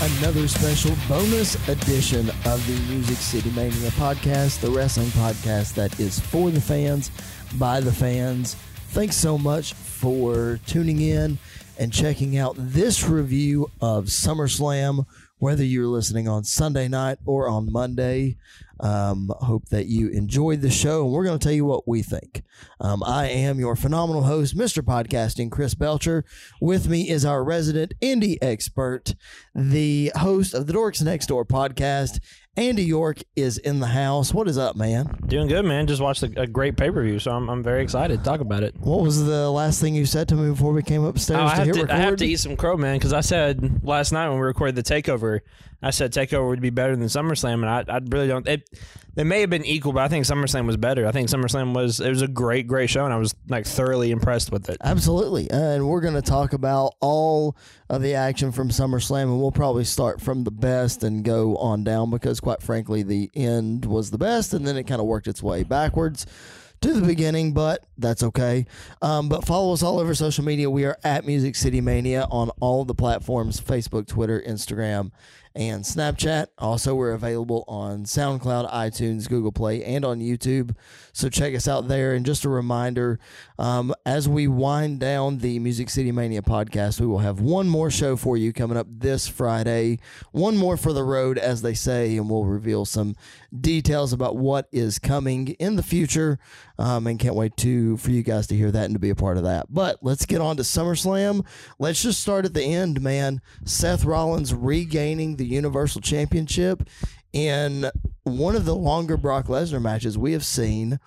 [0.00, 6.20] another special bonus edition of the Music City Mania podcast, the wrestling podcast that is
[6.20, 7.10] for the fans,
[7.58, 8.54] by the fans.
[8.90, 11.36] Thanks so much for tuning in
[11.80, 15.04] and checking out this review of SummerSlam,
[15.38, 18.36] whether you're listening on Sunday night or on Monday.
[18.80, 22.02] Um, hope that you enjoyed the show, and we're going to tell you what we
[22.02, 22.42] think.
[22.80, 24.82] Um, I am your phenomenal host, Mr.
[24.82, 26.24] Podcasting, Chris Belcher.
[26.60, 29.14] With me is our resident indie expert,
[29.54, 32.20] the host of the Dorks Next Door podcast.
[32.56, 34.34] Andy York is in the house.
[34.34, 35.16] What is up, man?
[35.28, 35.86] Doing good, man.
[35.86, 38.40] Just watched a, a great pay per view, so I'm, I'm very excited to talk
[38.40, 38.74] about it.
[38.80, 41.64] What was the last thing you said to me before we came upstairs Oh, I,
[41.64, 41.94] to have to.
[41.94, 44.74] I have to eat some crow, man, because I said last night when we recorded
[44.74, 45.40] the takeover,
[45.80, 48.46] I said takeover would be better than SummerSlam, and I, I really don't.
[48.48, 48.68] It,
[49.14, 51.06] they may have been equal, but I think SummerSlam was better.
[51.06, 54.10] I think SummerSlam was it was a great, great show, and I was like thoroughly
[54.10, 54.78] impressed with it.
[54.82, 55.48] Absolutely.
[55.50, 57.56] And we're going to talk about all
[57.88, 61.84] of the action from SummerSlam, and we'll probably start from the best and go on
[61.84, 65.28] down because, quite frankly, the end was the best, and then it kind of worked
[65.28, 66.26] its way backwards
[66.80, 68.66] to the beginning, but that's okay.
[69.02, 70.70] Um, but follow us all over social media.
[70.70, 75.10] We are at Music City Mania on all the platforms Facebook, Twitter, Instagram,
[75.58, 76.46] and Snapchat.
[76.56, 80.76] Also, we're available on SoundCloud, iTunes, Google Play, and on YouTube.
[81.12, 82.14] So check us out there.
[82.14, 83.18] And just a reminder
[83.58, 87.90] um, as we wind down the Music City Mania podcast, we will have one more
[87.90, 89.98] show for you coming up this Friday.
[90.30, 93.16] One more for the road, as they say, and we'll reveal some
[93.60, 96.38] details about what is coming in the future.
[96.80, 99.16] Um, and can't wait to for you guys to hear that and to be a
[99.16, 99.66] part of that.
[99.68, 101.44] But let's get on to SummerSlam.
[101.80, 103.40] Let's just start at the end, man.
[103.64, 106.88] Seth Rollins regaining the Universal Championship
[107.32, 107.90] in
[108.24, 110.98] one of the longer Brock Lesnar matches we have seen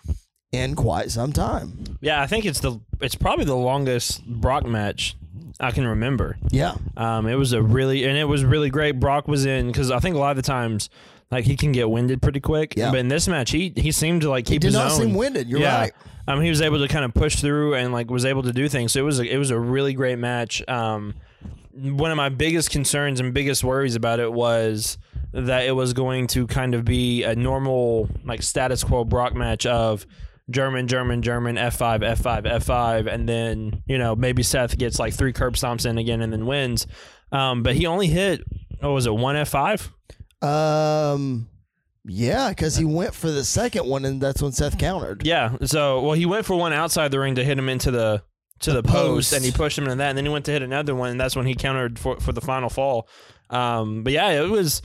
[0.51, 1.97] in quite some time.
[2.01, 5.15] Yeah, I think it's the it's probably the longest Brock match
[5.59, 6.37] I can remember.
[6.49, 6.75] Yeah.
[6.97, 8.99] Um, it was a really and it was really great.
[8.99, 10.89] Brock was in because I think a lot of the times.
[11.33, 12.91] Like he can get winded pretty quick, Yeah.
[12.91, 14.97] but in this match, he he seemed to like keep He did not own.
[14.99, 15.47] seem winded.
[15.47, 15.79] You're yeah.
[15.79, 15.93] right.
[16.27, 18.67] Um, he was able to kind of push through and like was able to do
[18.67, 18.91] things.
[18.91, 20.61] So it was a, it was a really great match.
[20.67, 21.13] Um,
[21.73, 24.97] one of my biggest concerns and biggest worries about it was
[25.33, 29.65] that it was going to kind of be a normal like status quo Brock match
[29.65, 30.05] of
[30.49, 35.33] German, German, German, F5, F5, F5, and then you know maybe Seth gets like three
[35.33, 36.87] curb stomps in again and then wins.
[37.31, 38.41] Um, but he only hit
[38.79, 39.89] what was it one F5?
[40.45, 41.47] Um,
[42.05, 45.25] yeah, because he went for the second one, and that's when Seth countered.
[45.25, 45.55] Yeah.
[45.63, 48.23] So well, he went for one outside the ring to hit him into the
[48.61, 48.95] to the, post,
[49.31, 49.33] post.
[49.33, 51.19] and he pushed him into that, and then he went to hit another one, and
[51.19, 53.07] that's when he countered for for the final fall.
[53.49, 54.81] Um, but yeah, it was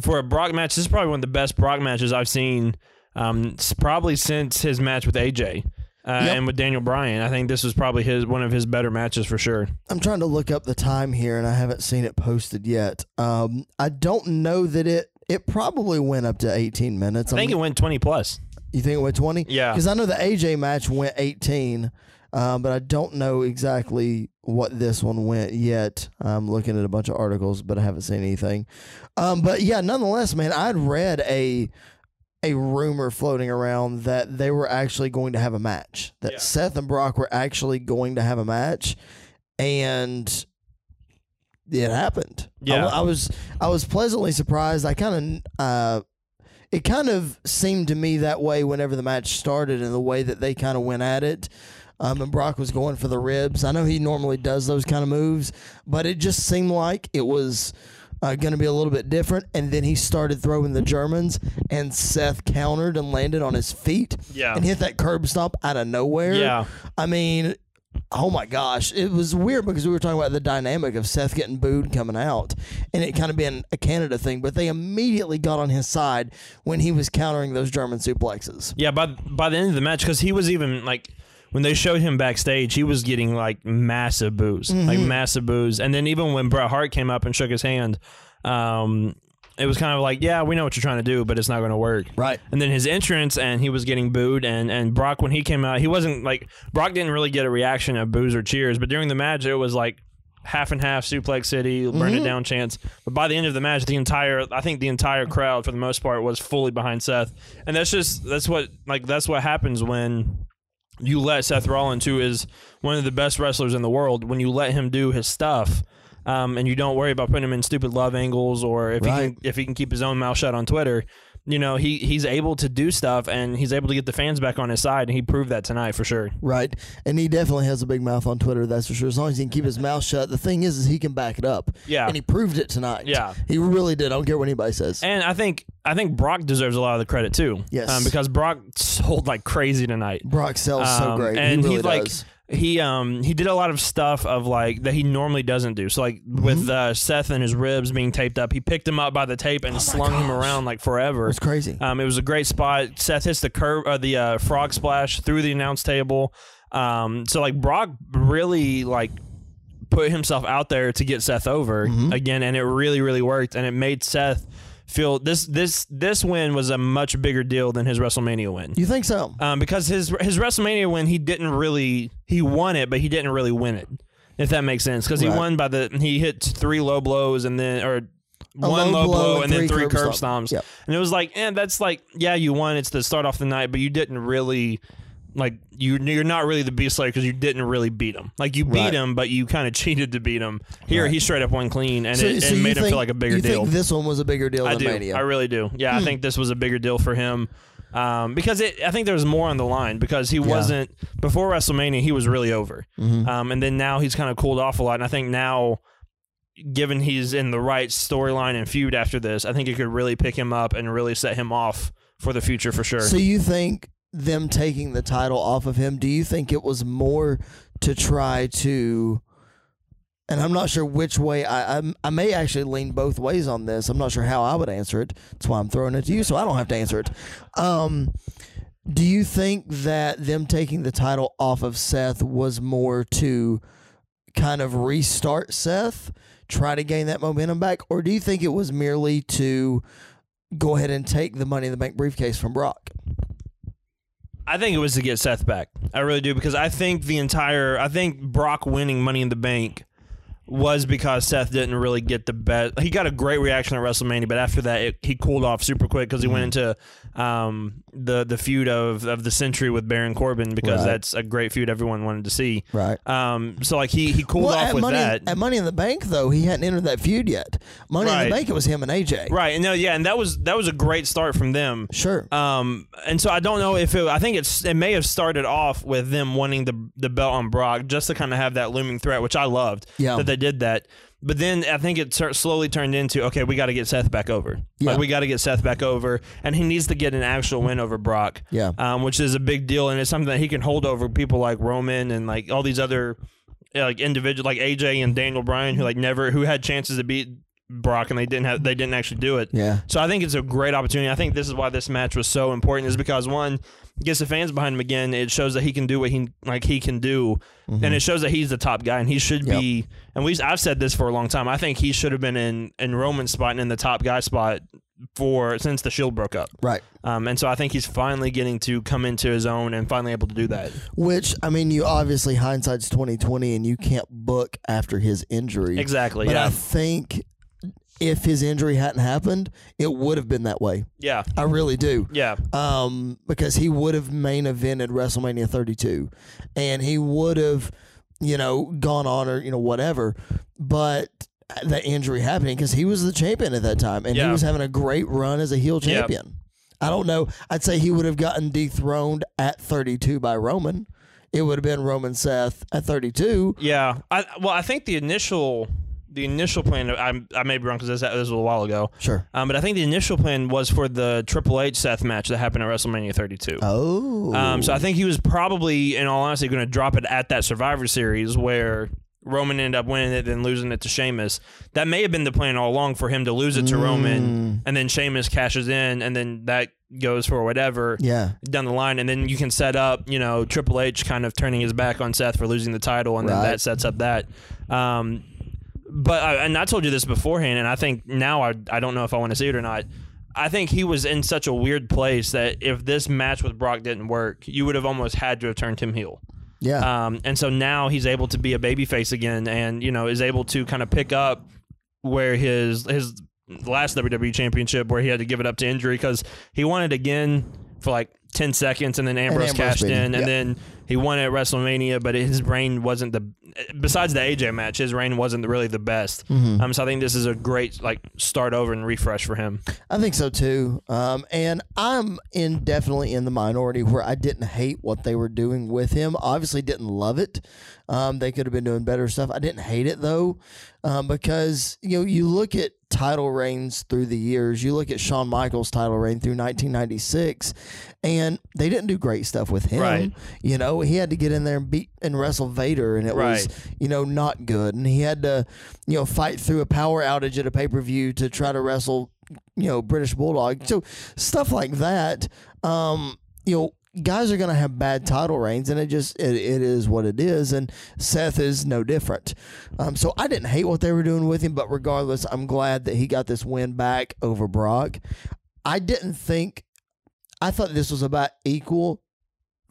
[0.00, 0.74] for a Brock match.
[0.74, 2.76] This is probably one of the best Brock matches I've seen.
[3.16, 5.64] Um, probably since his match with AJ.
[6.04, 6.36] Uh, Yep.
[6.36, 9.26] And with Daniel Bryan, I think this was probably his one of his better matches
[9.26, 9.68] for sure.
[9.90, 13.04] I'm trying to look up the time here, and I haven't seen it posted yet.
[13.18, 15.06] Um, I don't know that it.
[15.28, 17.32] It probably went up to 18 minutes.
[17.32, 18.40] I think it went twenty plus.
[18.72, 19.46] You think it went 20?
[19.48, 19.72] Yeah.
[19.72, 21.90] Because I know the AJ match went 18,
[22.32, 26.08] um, but I don't know exactly what this one went yet.
[26.20, 28.66] I'm looking at a bunch of articles, but I haven't seen anything.
[29.16, 31.70] Um, but yeah, nonetheless, man, I'd read a
[32.42, 36.14] a rumor floating around that they were actually going to have a match.
[36.22, 36.38] That Yeah.
[36.38, 38.96] Seth and Brock were actually going to have a match,
[39.58, 40.46] and
[41.70, 42.48] it happened.
[42.62, 42.84] I Yeah.
[42.86, 43.30] wa- I, was
[43.60, 44.84] I was pleasantly surprised.
[44.86, 46.00] I kind of uh,
[46.72, 50.22] it kind of seemed to me that way whenever the match started and the way
[50.22, 51.48] that they kind of went at it.
[52.00, 53.62] Um, and Brock was going for the ribs.
[53.62, 55.52] I know he normally does those kind of moves,
[55.86, 57.74] but it just seemed like it was
[58.22, 59.44] uh, going to be a little bit different.
[59.54, 61.38] And then he started throwing the Germans,
[61.68, 64.54] and Seth countered and landed on his feet Yeah.
[64.56, 66.32] and hit that curb stomp out of nowhere.
[66.34, 66.64] Yeah.
[66.96, 67.54] I mean,
[68.12, 71.34] oh my gosh, it was weird because we were talking about the dynamic of Seth
[71.34, 72.54] getting booed coming out,
[72.94, 74.40] and it kind of being a Canada thing.
[74.40, 76.32] But they immediately got on his side
[76.64, 78.72] when he was countering those German suplexes.
[78.76, 81.08] Yeah, by by the end of the match, because he was even like
[81.52, 85.80] when they showed him backstage, he was getting like massive boos, like massive boos.
[85.80, 87.98] And then even when Bret Hart came up and shook his hand,
[88.44, 89.16] um,
[89.58, 91.48] it was kind of like, yeah, we know what you're trying to do, but it's
[91.48, 92.06] not going to work.
[92.16, 92.40] Right.
[92.50, 95.64] And then his entrance, and he was getting booed, and and Brock when he came
[95.64, 98.88] out, he wasn't like Brock didn't really get a reaction of boos or cheers, but
[98.88, 99.98] during the match, it was like.
[100.42, 102.78] Half and half, Suplex City, burn it down chance.
[103.04, 105.70] But by the end of the match, the entire, I think the entire crowd, for
[105.70, 107.30] the most part, was fully behind Seth.
[107.66, 110.46] And that's just, that's what, like, that's what happens when
[111.00, 112.46] you let Seth Rollins, who is
[112.80, 115.82] one of the best wrestlers in the world, when you let him do his stuff,
[116.26, 119.10] um, and you don't worry about putting him in stupid love angles or if he
[119.10, 121.04] can, if he can keep his own mouth shut on Twitter,
[121.52, 124.40] you know, he he's able to do stuff and he's able to get the fans
[124.40, 126.30] back on his side, and he proved that tonight for sure.
[126.42, 126.74] Right.
[127.06, 129.08] And he definitely has a big mouth on Twitter, that's for sure.
[129.08, 130.28] As long as he can keep his mouth shut.
[130.30, 131.70] The thing is is he can back it up.
[131.86, 132.06] Yeah.
[132.06, 133.06] And he proved it tonight.
[133.06, 133.34] Yeah.
[133.48, 134.06] He really did.
[134.06, 135.02] I don't care what anybody says.
[135.02, 137.64] And I think I think Brock deserves a lot of the credit too.
[137.70, 137.88] Yes.
[137.88, 140.22] um, because Brock sold like crazy tonight.
[140.24, 141.38] Brock sells so Um, great.
[141.38, 142.24] and he really like does.
[142.50, 145.88] He um he did a lot of stuff of like that he normally doesn't do.
[145.88, 146.42] So like Mm-hmm.
[146.44, 149.36] with uh, Seth and his ribs being taped up, he picked him up by the
[149.36, 151.28] tape and slung him Oh around like forever.
[151.28, 151.76] It's crazy.
[151.80, 152.98] Um, it was a great spot.
[152.98, 156.34] Seth hits the curve, uh, the uh, frog splash through the announce table.
[156.72, 159.10] Um, so like Brock really like
[159.90, 162.12] put himself out there to get Seth over Mm-hmm.
[162.12, 164.46] again, and it really really worked, and it made Seth
[164.90, 168.74] feel this this this win was a much bigger deal than his WrestleMania win.
[168.76, 169.34] you think so?
[169.40, 173.30] Um, because his his WrestleMania win, he didn't really he won it, but he didn't
[173.30, 173.88] really win it.
[174.36, 177.60] If that makes sense, because he won by the he hit three low blows and
[177.60, 178.02] then or
[178.54, 180.50] one low low blow blow and and, then three curb curb stomps.
[180.50, 180.64] Yep.
[180.86, 182.76] And it was like, and that's like, yeah, you won.
[182.76, 184.80] It's the start off the night, but you didn't really
[185.34, 185.96] like you.
[185.98, 188.32] You're not really the beast slayer because you didn't really beat him.
[188.38, 188.92] Like you beat Right.
[188.94, 190.60] him, but you kind of cheated to beat him.
[190.86, 191.12] Here, Right.
[191.12, 193.14] he straight up won clean, and it, it you made him think- feel like a
[193.14, 193.62] bigger you deal.
[193.62, 194.88] think this one was a bigger deal I than do.
[194.88, 195.16] Mania?
[195.16, 195.70] I really do.
[195.76, 195.98] Yeah, Hmm.
[195.98, 197.48] I think this was a bigger deal for him.
[197.92, 200.90] Um, because it, I think there was more on the line because he wasn't
[201.20, 202.00] before WrestleMania.
[202.00, 203.26] He was really over, Mhm.
[203.26, 204.94] um, and then now he's kind of cooled off a lot.
[204.94, 205.80] And I think now,
[206.72, 210.14] given he's in the right storyline and feud after this, I think it could really
[210.14, 213.00] pick him up and really set him off for the future for sure.
[213.00, 215.98] So you think them taking the title off of him?
[215.98, 217.38] Do you think it was more
[217.80, 219.22] to try to?
[220.28, 223.66] And I'm not sure which way I I'm, I may actually lean both ways on
[223.66, 223.88] this.
[223.88, 225.12] I'm not sure how I would answer it.
[225.32, 227.10] That's why I'm throwing it to you, so I don't have to answer it.
[227.56, 228.12] Um,
[228.88, 233.60] do you think that them taking the title off of Seth was more to
[234.34, 236.12] kind of restart Seth,
[236.48, 239.82] try to gain that momentum back, or do you think it was merely to
[240.56, 242.90] go ahead and take the Money in the Bank briefcase from Brock?
[244.50, 245.68] I think it was to get Seth back.
[245.94, 249.36] I really do because I think the entire I think Brock winning Money in the
[249.36, 249.84] Bank
[250.50, 252.78] was because Seth didn't really get the best.
[252.80, 255.88] He got a great reaction at WrestleMania, but after that, it, he cooled off super
[255.88, 256.76] quick because he went into
[257.14, 260.86] um, the the feud of, of the century with Baron Corbin because Right.
[260.86, 262.64] that's a great feud everyone wanted to see.
[262.72, 262.98] Right.
[263.08, 265.22] Um, so like he he cooled well, off with Money, that.
[265.28, 267.60] at Money in the Bank, though, he hadn't entered that feud yet.
[267.88, 269.30] Money in the Bank, it was him and AJ.
[269.30, 271.88] Right, and no, yeah, and that was that was a great start from them.
[271.92, 272.26] Sure.
[272.32, 274.06] Um, and so I don't know if it.
[274.06, 277.50] I think it's it may have started off with them wanting the the belt on
[277.50, 279.86] Brock just to kind of have that looming threat, which I loved.
[279.98, 280.16] Yeah.
[280.16, 280.88] that they did that.
[281.22, 284.30] But then I think it slowly turned into okay, we got to get Seth back
[284.30, 284.60] over.
[284.78, 284.92] Yeah.
[284.92, 287.62] Like we got to get Seth back over, and he needs to get an actual
[287.62, 288.42] win over Brock.
[288.50, 288.72] Yeah.
[288.78, 291.38] um, which is a big deal, and it's something that he can hold over people
[291.38, 293.18] like Roman and like all these other
[293.74, 297.04] uh, like individual like AJ and Daniel Bryan who like never who had chances to
[297.04, 297.28] beat
[297.68, 299.50] Brock and they didn't have they didn't actually do it.
[299.52, 299.80] Yeah.
[299.86, 301.08] So I think it's a great opportunity.
[301.10, 303.60] I think this is why this match was so important is because one
[304.02, 305.12] gets the fans behind him again.
[305.14, 308.22] It shows that he can do what he like he can do, and it shows
[308.22, 309.50] that he's the top guy and he should Mm-hmm.
[309.52, 309.60] Yep.
[309.60, 309.86] be.
[310.14, 311.48] And we I've said this for a long time.
[311.48, 314.20] I think he should have been in in Roman's spot and in the top guy
[314.20, 314.60] spot
[315.16, 316.50] for since the Shield broke up.
[316.62, 316.82] Right.
[317.04, 320.12] Um, and so I think he's finally getting to come into his own and finally
[320.12, 320.70] able to do that.
[320.94, 325.78] Which I mean, you obviously hindsight's twenty twenty, and you can't book after his injury.
[325.78, 326.26] Exactly.
[326.26, 326.46] But yeah.
[326.46, 327.22] I think
[328.00, 330.84] if his injury hadn't happened, it would have been that way.
[330.98, 331.22] yeah.
[331.36, 332.08] I really do.
[332.12, 332.36] Yeah.
[332.52, 336.10] um, because he would have main evented WrestleMania 32,
[336.56, 337.70] and he would have,
[338.20, 340.16] you know, gone on or you know whatever.
[340.58, 341.08] But
[341.64, 344.32] the injury happening because he was the champion at that time, and he Yeah.
[344.32, 346.00] was having a great run as a heel Yeah.
[346.00, 346.34] champion.
[346.80, 347.28] I don't know.
[347.50, 350.86] I'd say he would have gotten dethroned at 32 by Roman.
[351.32, 353.56] It would have been Roman Seth at 32.
[353.58, 353.98] Yeah.
[354.10, 355.68] I well, I think the initial
[356.10, 356.90] the initial plan.
[356.90, 358.90] I I may be wrong because this, this was a while ago.
[358.98, 359.26] Sure.
[359.32, 362.38] Um, but I think the initial plan was for the Triple H Seth match that
[362.38, 363.58] happened at WrestleMania 32.
[363.62, 364.34] Oh.
[364.34, 367.28] Um, so I think he was probably, in all honesty, going to drop it at
[367.28, 368.90] that Survivor Series where
[369.22, 371.40] Roman ended up winning it, then losing it to Sheamus.
[371.74, 373.82] That may have been the plan all along for him to lose it to Mm.
[373.82, 378.30] Roman, and then Sheamus cashes in, and then that goes for whatever yeah.
[378.42, 381.34] down the line, and then you can set up, you know, Triple H kind of
[381.34, 384.26] turning his back on Seth for losing the title, and then that sets up that.
[384.68, 385.22] Um,
[385.92, 388.94] but I, and I told you this beforehand, and I think now I I don't
[388.94, 389.84] know if I want to see it or not.
[390.34, 393.82] I think he was in such a weird place that if this match with Brock
[393.82, 396.20] didn't work, you would have almost had to have turned him heel.
[396.60, 397.06] Yeah.
[397.06, 400.22] Um, and so now he's able to be a babyface again, and you know is
[400.22, 401.48] able to kind of pick up
[402.02, 403.20] where his his
[403.66, 406.82] last WWE Championship, where he had to give it up to injury because he won
[406.82, 410.56] it again for like ten seconds, and then Ambrose, Ambrose cashed in, and then
[410.86, 412.02] he won at WrestleMania.
[412.02, 413.32] But his reign wasn't the
[413.78, 416.26] besides the AJ match, his reign wasn't really the best.
[416.28, 416.60] Mm-hmm.
[416.60, 419.60] Um, so I think this is a great like start over and refresh for him.
[419.88, 420.82] I think so too.
[420.88, 425.28] Um, and I'm in definitely in the minority where I didn't hate what they were
[425.28, 426.16] doing with him.
[426.18, 427.44] Obviously, didn't love it.
[427.88, 429.30] Um, they could have been doing better stuff.
[429.32, 430.38] I didn't hate it though,
[430.84, 434.62] um, because you know you look at title reigns through the years.
[434.62, 437.54] You look at Shawn Michaels' title reign through 1996,
[438.02, 439.80] and they didn't do great stuff with him.
[439.80, 440.12] Right.
[440.42, 443.16] You know, he had to get in there and beat and wrestle Vader, and it
[443.16, 444.74] was you know not good.
[444.74, 445.46] And he had to
[445.86, 448.60] you know fight through a power outage at a pay per view to try to
[448.60, 449.10] wrestle
[449.56, 450.66] you know British Bulldog.
[450.66, 450.82] So
[451.16, 452.28] stuff like that.
[452.62, 453.70] Um, you know.
[454.02, 457.04] Guys are going to have bad title reigns, and it just it, it is what
[457.04, 457.52] it is.
[457.52, 459.34] And Seth is no different.
[459.78, 462.84] Um, so I didn't hate what they were doing with him, but regardless, I'm glad
[462.84, 464.98] that he got this win back over Brock.
[465.64, 466.64] I didn't think
[467.40, 469.02] I thought this was about equal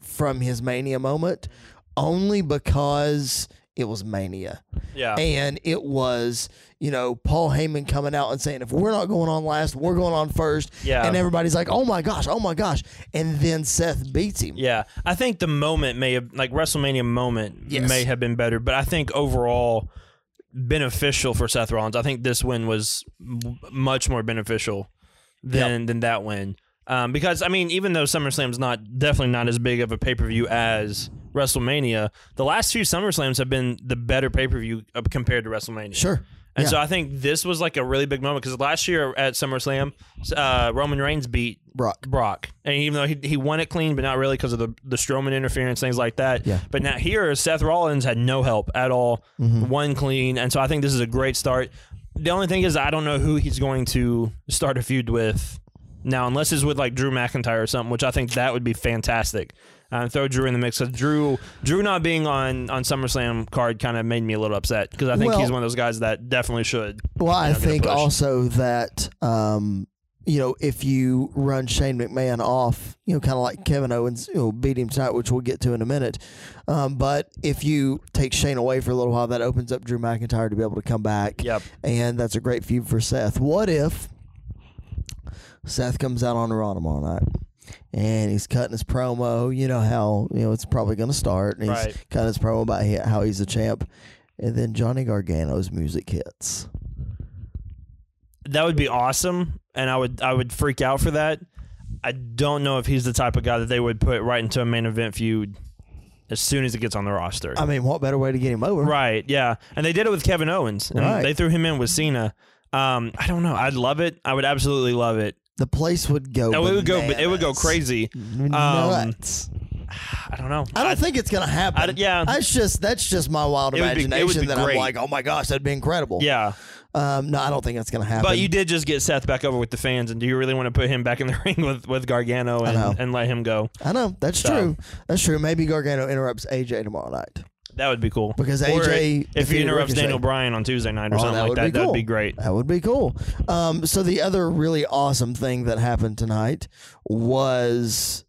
[0.00, 1.48] from his Mania moment,
[1.96, 3.48] only because
[3.80, 4.62] it was Mania.
[4.94, 6.48] Yeah, And it was,
[6.80, 9.94] you know, Paul Heyman coming out and saying, if we're not going on last, we're
[9.94, 10.72] going on first.
[10.84, 11.06] Yeah.
[11.06, 12.82] And everybody's like, oh my gosh, oh my gosh.
[13.14, 14.56] And then Seth beats him.
[14.56, 17.88] Yeah, I think the moment may have like WrestleMania moment Yes.
[17.88, 19.88] may have been better, but I think overall
[20.52, 21.96] beneficial for Seth Rollins.
[21.96, 23.04] I think this win was
[23.70, 24.90] much more beneficial
[25.42, 26.56] than than that win.
[26.86, 30.14] Um, because I mean, even though SummerSlam's not definitely not as big of a pay
[30.16, 34.82] per view as WrestleMania, the last few SummerSlams have been the better pay per view
[35.10, 35.94] compared to WrestleMania.
[35.94, 36.20] Sure.
[36.56, 36.70] And Yeah.
[36.70, 39.92] so I think this was like a really big moment because last year at SummerSlam,
[40.36, 42.08] uh, Roman Reigns beat Brock.
[42.08, 44.74] Brock, and even though he, he won it clean, but not really because of the
[44.84, 46.44] the Strowman interference, things like that.
[46.46, 46.58] Yeah.
[46.72, 49.68] But now here, Seth Rollins had no help at all, Mm-hmm.
[49.68, 51.70] won clean, and so I think this is a great start.
[52.16, 55.60] The only thing is, I don't know who he's going to start a feud with
[56.02, 58.72] now, unless it's with like Drew McIntyre or something, which I think that would be
[58.72, 59.52] fantastic.
[59.92, 60.78] Uh, throw Drew in the mix.
[60.78, 64.56] 'cause Drew, Drew not being on on SummerSlam card kind of made me a little
[64.56, 67.00] upset because I think Well- he's one of those guys that definitely should.
[67.16, 69.86] Well, I know, a think also that um,
[70.26, 74.28] you know if you run Shane McMahon off, you know, kind of like Kevin Owens,
[74.28, 76.18] you know, beat him tonight, which we'll get to in a minute.
[76.68, 79.98] Um, but if you take Shane away for a little while, that opens up Drew
[79.98, 81.42] McIntyre to be able to come back.
[81.42, 81.62] Yep.
[81.82, 83.40] and that's a great feud for Seth.
[83.40, 84.08] What if
[85.64, 87.22] Seth comes out on Raw tomorrow night?
[87.92, 89.54] And he's cutting his promo.
[89.56, 91.58] You know how you know it's probably going to start.
[91.58, 92.04] And he's Right.
[92.10, 93.88] cutting his promo about how he's a champ,
[94.38, 96.68] and then Johnny Gargano's music hits.
[98.48, 101.40] that would be awesome, and I would I would freak out for that.
[102.02, 104.60] I don't know if he's the type of guy that they would put right into
[104.60, 105.56] a main event feud
[106.30, 107.54] as soon as it gets on the roster.
[107.58, 108.82] I mean, what better way to get him over?
[108.82, 109.24] right?
[109.28, 111.22] Yeah, and they did it with Kevin Owens, Right.
[111.22, 112.34] they threw him in with Cena.
[112.72, 113.54] Um, I don't know.
[113.54, 114.18] I'd love it.
[114.24, 115.36] I would absolutely love it.
[115.60, 116.48] The place would go.
[116.50, 116.98] No, it would go.
[117.00, 118.08] It would go crazy.
[118.14, 119.50] Nuts.
[120.30, 120.64] I don't know.
[120.74, 121.82] I don't I'd- think it's gonna happen.
[121.82, 122.24] I'd- yeah.
[122.24, 124.76] that's just that's just my wild It would be- it would imagination be that I'm
[124.76, 126.20] like, oh my gosh, that'd be incredible.
[126.22, 126.52] Yeah,
[126.94, 128.22] Um, no, I don't think that's gonna happen.
[128.22, 130.54] but you did just get Seth back over with the fans, and do you really
[130.54, 133.42] want to put him back in the ring with with Gargano and, and let him
[133.42, 133.68] go?
[133.84, 134.76] I know that's So- true.
[135.08, 135.38] That's true.
[135.38, 137.42] Maybe Gargano interrupts AJ tomorrow night.
[137.80, 138.34] That would be cool.
[138.36, 140.02] Because Or AJ if he interrupts Ricochet.
[140.02, 142.36] Daniel Bryan on Tuesday night or Oh, something like that, that'd be great.
[142.36, 143.16] That would be cool.
[143.48, 146.68] Um, so the other really awesome thing that happened tonight
[147.06, 148.26] was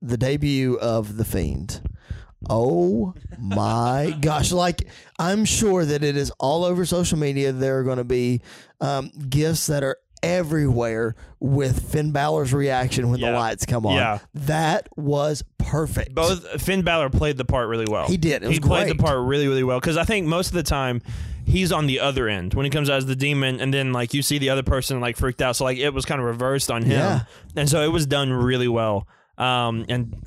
[0.00, 1.82] the debut of the Fiend.
[2.48, 4.52] Oh my gosh!
[4.52, 4.86] Like
[5.18, 7.50] I'm sure that it is all over social media.
[7.50, 8.40] There are going to be
[8.80, 13.94] um, gifts that are everywhere with Finn Balor's reaction when the lights come on.
[13.94, 14.18] Yeah.
[14.34, 16.14] that was perfect.
[16.14, 18.06] Both Finn Balor played the part really well.
[18.06, 18.42] He did.
[18.42, 21.02] It he played the part really, really well because I think most of the time
[21.44, 24.14] he's on the other end when he comes out as the demon, and then like
[24.14, 25.56] you see the other person like freaked out.
[25.56, 27.20] So like it was kind of reversed on him, Yeah.
[27.56, 29.08] and so it was done really well.
[29.38, 30.24] Um, and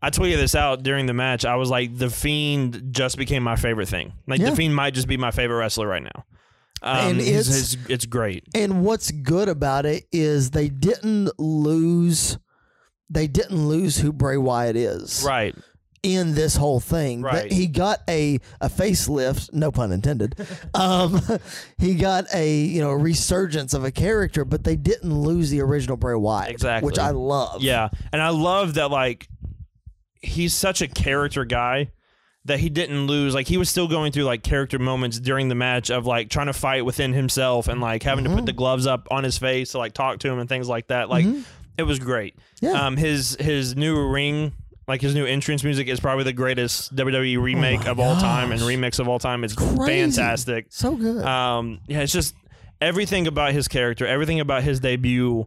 [0.00, 1.44] I tweeted this out during the match.
[1.44, 4.14] I was like, the Fiend just became my favorite thing.
[4.26, 4.50] Like Yeah.
[4.50, 6.24] the Fiend might just be my favorite wrestler right now.
[6.82, 8.44] Um, And it's- it's it's great.
[8.54, 12.38] And what's good about it is they didn't lose.
[13.08, 15.54] They didn't lose who Bray Wyatt is Right.
[16.02, 17.20] in this whole thing.
[17.22, 17.52] Right.
[17.52, 20.34] He got a a facelift, no pun intended.
[20.74, 21.20] um,
[21.78, 25.96] he got a you know resurgence of a character, but they didn't lose the original
[25.96, 26.86] Bray Wyatt, Exactly.
[26.86, 27.62] which I love.
[27.62, 29.28] Yeah, and I love that like
[30.20, 31.90] he's such a character guy
[32.44, 33.34] that he didn't lose.
[33.34, 36.46] Like he was still going through like character moments during the match of like trying
[36.48, 39.72] to fight within himself and like having to put the gloves up on his face
[39.72, 41.08] to like talk to him and things like that.
[41.08, 41.24] Like
[41.78, 42.34] it was great.
[42.60, 42.72] Yeah.
[42.72, 44.52] Um, his his new ring.
[44.88, 48.50] Like his new entrance music is probably the greatest WWE remake Oh of all time
[48.50, 49.44] and remix of all time.
[49.44, 49.76] It's Crazy.
[49.86, 50.66] fantastic.
[50.70, 51.24] so good.
[51.24, 52.34] Um, yeah, it's just
[52.80, 55.46] everything about his character, everything about his debut,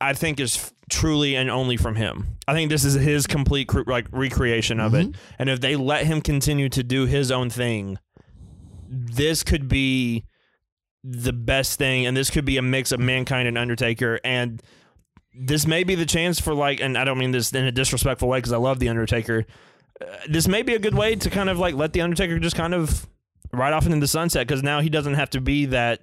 [0.00, 2.36] I think is truly and only from him.
[2.46, 5.14] I think this is his complete cr- like recreation of it.
[5.38, 7.98] And if they let him continue to do his own thing,
[8.88, 10.24] this could be
[11.02, 14.62] the best thing and this could be a mix of mankind and undertaker and
[15.32, 18.28] this may be the chance for like and i don't mean this in a disrespectful
[18.28, 19.46] way because i love the undertaker
[20.02, 22.54] uh, this may be a good way to kind of like let the undertaker just
[22.54, 23.06] kind of
[23.52, 26.00] ride off into the sunset because now he doesn't have to be that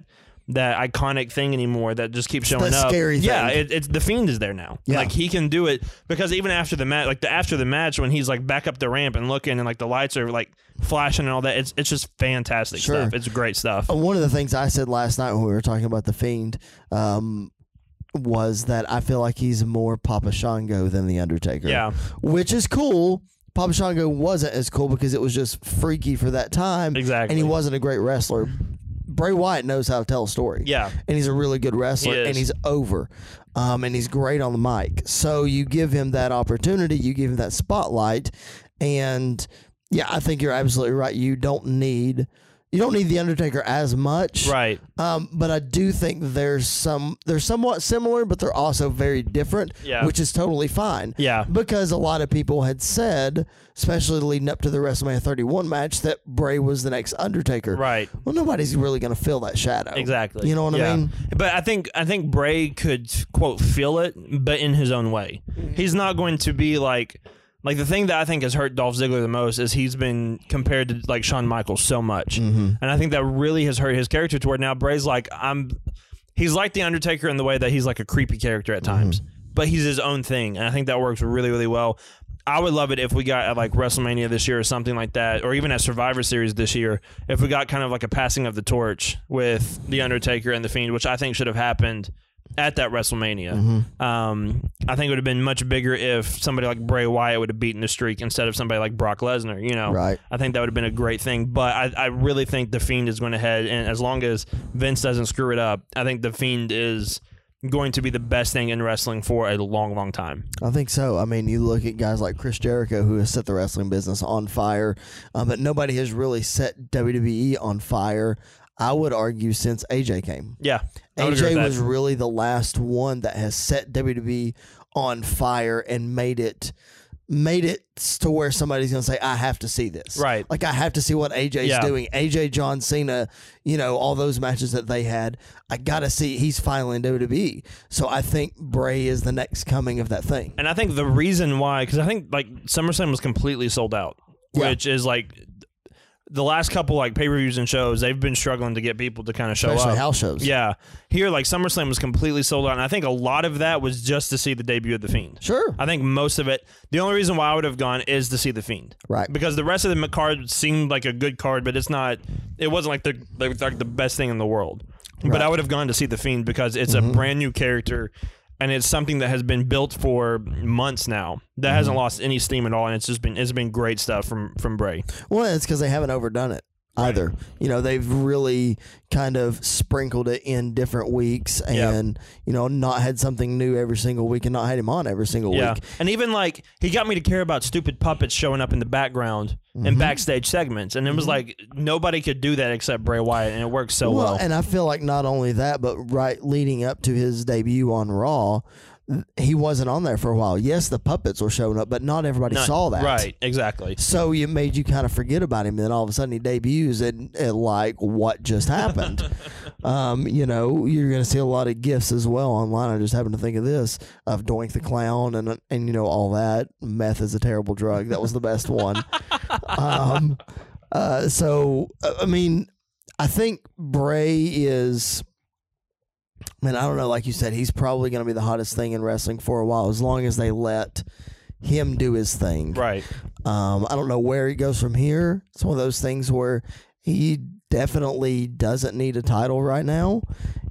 [0.48, 4.30] that iconic thing anymore that just keeps showing up scary yeah it, it's the fiend
[4.30, 4.98] is there now Yeah.
[4.98, 7.98] like he can do it because even after the match like the after the match
[7.98, 10.50] when he's like back up the ramp and looking and like the lights are like
[10.80, 13.02] flashing and all that it's it's just fantastic Sure.
[13.02, 15.52] stuff it's great stuff Uh, One of the things I said last night when we
[15.52, 16.56] were talking about the Fiend
[16.90, 17.50] um,
[18.14, 21.68] was that I feel like he's more Papa Shango than the Undertaker.
[21.68, 21.90] yeah
[22.22, 23.22] which is cool.
[23.54, 27.38] Papa Shango wasn't as cool because it was just freaky for that time, exactly and
[27.38, 28.48] he wasn't a great wrestler.
[29.18, 30.62] Bray Wyatt knows how to tell a story.
[30.64, 32.28] yeah and he's a really good wrestler, He is.
[32.28, 33.10] and he's over,
[33.54, 35.02] um, and he's great on the mic.
[35.06, 38.30] So you give him that opportunity, you give him that spotlight,
[38.80, 39.46] and
[39.90, 41.14] yeah, I think you're absolutely right.
[41.14, 42.26] You don't need
[42.70, 47.16] you don't need the Undertaker as much, right um, but I do think there's some
[47.24, 50.04] they're somewhat similar, but they're also very different, Yeah.
[50.04, 51.14] which is totally fine.
[51.16, 55.66] yeah Because a lot of people had said, especially leading up to the WrestleMania 31
[55.68, 57.74] match, that Bray was the next Undertaker.
[57.74, 59.94] right Well, nobody's really going to fill that shadow.
[59.94, 60.48] Exactly.
[60.48, 60.96] You know what I Yeah.
[60.96, 61.10] mean?
[61.36, 65.40] But I think I think Bray could quote feel it, but in his own way.
[65.74, 67.20] He's not going to be like
[67.64, 70.38] like the thing that I think has hurt Dolph Ziggler the most is he's been
[70.48, 72.74] compared to like Shawn Michaels so much, Mm-hmm.
[72.80, 75.70] and I think that really has hurt his character to where now Bray's like I'm.
[76.36, 79.22] He's like the Undertaker in the way that he's like a creepy character at times,
[79.54, 81.98] but he's his own thing, and I think that works really really well.
[82.46, 85.12] I would love it if we got at like WrestleMania this year or something like
[85.14, 88.08] that, or even at Survivor Series this year, if we got kind of like a
[88.08, 91.56] passing of the torch with the Undertaker and the Fiend, which I think should have
[91.56, 92.10] happened
[92.56, 93.52] at that WrestleMania.
[93.52, 94.02] Mm-hmm.
[94.02, 97.50] Um, I think it would have been much bigger if somebody like Bray Wyatt would
[97.50, 99.62] have beaten the streak instead of somebody like Brock Lesnar.
[99.62, 100.18] You know, Right.
[100.30, 101.46] I think that would have been a great thing.
[101.46, 104.46] But I, I really think the Fiend is going to head, and as long as
[104.74, 107.20] Vince doesn't screw it up, I think the Fiend is
[107.68, 110.44] going to be the best thing in wrestling for a long, long time.
[110.62, 111.18] I think so.
[111.18, 114.22] I mean, you look at guys like Chris Jericho, who has set the wrestling business
[114.22, 114.96] on fire,
[115.34, 118.38] um, but nobody has really set WWE on fire.
[118.78, 120.56] I would argue since AJ came.
[120.60, 124.54] Yeah, I would agree AJ was really the last one that has set WWE
[124.94, 126.72] on fire and made it
[127.30, 127.84] made it
[128.20, 130.16] to where somebody's going to say I have to see this.
[130.16, 130.46] Right.
[130.48, 131.82] Like I have to see what AJ's Yeah.
[131.82, 132.08] doing.
[132.14, 133.28] AJ John Cena,
[133.64, 135.36] you know, all those matches that they had,
[135.68, 137.62] I got to see he's finally in WWE.
[137.90, 140.54] So I think Bray is the next coming of that thing.
[140.56, 144.16] And I think the reason why, because I think like SummerSlam was completely sold out,
[144.54, 144.70] Yeah.
[144.70, 145.34] which is like
[146.30, 149.24] the last couple like pay per views and shows, they've been struggling to get people
[149.24, 149.98] to kind of show Especially up.
[149.98, 150.46] house shows.
[150.46, 150.74] Yeah,
[151.08, 154.02] here like SummerSlam was completely sold out, and I think a lot of that was
[154.02, 155.38] just to see the debut of the Fiend.
[155.40, 155.74] Sure.
[155.78, 156.66] I think most of it.
[156.90, 159.32] The only reason why I would have gone is to see the Fiend, Right.
[159.32, 162.18] Because the rest of the card seemed like a good card, but it's not.
[162.58, 164.84] It wasn't like the like, the best thing in the world.
[165.24, 167.10] But I would have gone to see the Fiend because it's Mm-hmm.
[167.10, 168.12] a brand new character,
[168.60, 171.40] and it's something that has been built for months now.
[171.56, 171.98] That hasn't Mm-hmm.
[171.98, 174.76] lost any steam at all, and it's just been it's been great stuff from from
[174.76, 175.02] Bray.
[175.28, 176.62] Well, it's because they haven't overdone it
[176.98, 177.32] either.
[177.58, 178.78] You know, they've really
[179.10, 183.96] kind of sprinkled it in different weeks and, you know, not had something new every
[183.96, 185.82] single week and not had him on every single Yeah, week.
[185.98, 188.86] and even like he got me to care about stupid puppets showing up in the
[188.86, 189.86] background Mm-hmm.
[189.86, 193.62] in backstage segments, and it was like nobody could do that except Bray Wyatt, and
[193.62, 194.36] it works so well.
[194.40, 198.10] and I feel like not only that, but right leading up to his debut on
[198.10, 198.60] Raw,
[199.36, 200.58] he wasn't on there for a while.
[200.58, 203.02] Yes, the puppets were showing up, but not everybody Not- saw that.
[203.02, 203.94] Right, exactly.
[203.96, 205.78] So it made you kind of forget about him.
[205.78, 209.26] And Then all of a sudden he debuts and, and like, what just happened?
[209.84, 212.94] um, you know, you're going to see a lot of gifts as well online.
[212.94, 216.04] I just happened to think of this of Doink the Clown and, and you know,
[216.04, 216.68] all that.
[216.82, 218.08] Meth is a terrible drug.
[218.08, 219.02] That was the best one.
[219.68, 220.36] um,
[220.92, 222.68] uh, so, uh, I mean,
[223.18, 225.24] I think Bray is.
[226.60, 227.08] Man, I don't know.
[227.08, 229.66] Like you said, he's probably going to be the hottest thing in wrestling for a
[229.66, 231.04] while, as long as they let
[231.60, 232.74] him do his thing.
[232.74, 233.04] Right.
[233.44, 235.44] Um, I don't know where he goes from here.
[235.54, 236.62] It's one of those things where
[237.00, 237.38] he
[237.70, 240.22] definitely doesn't need a title right now.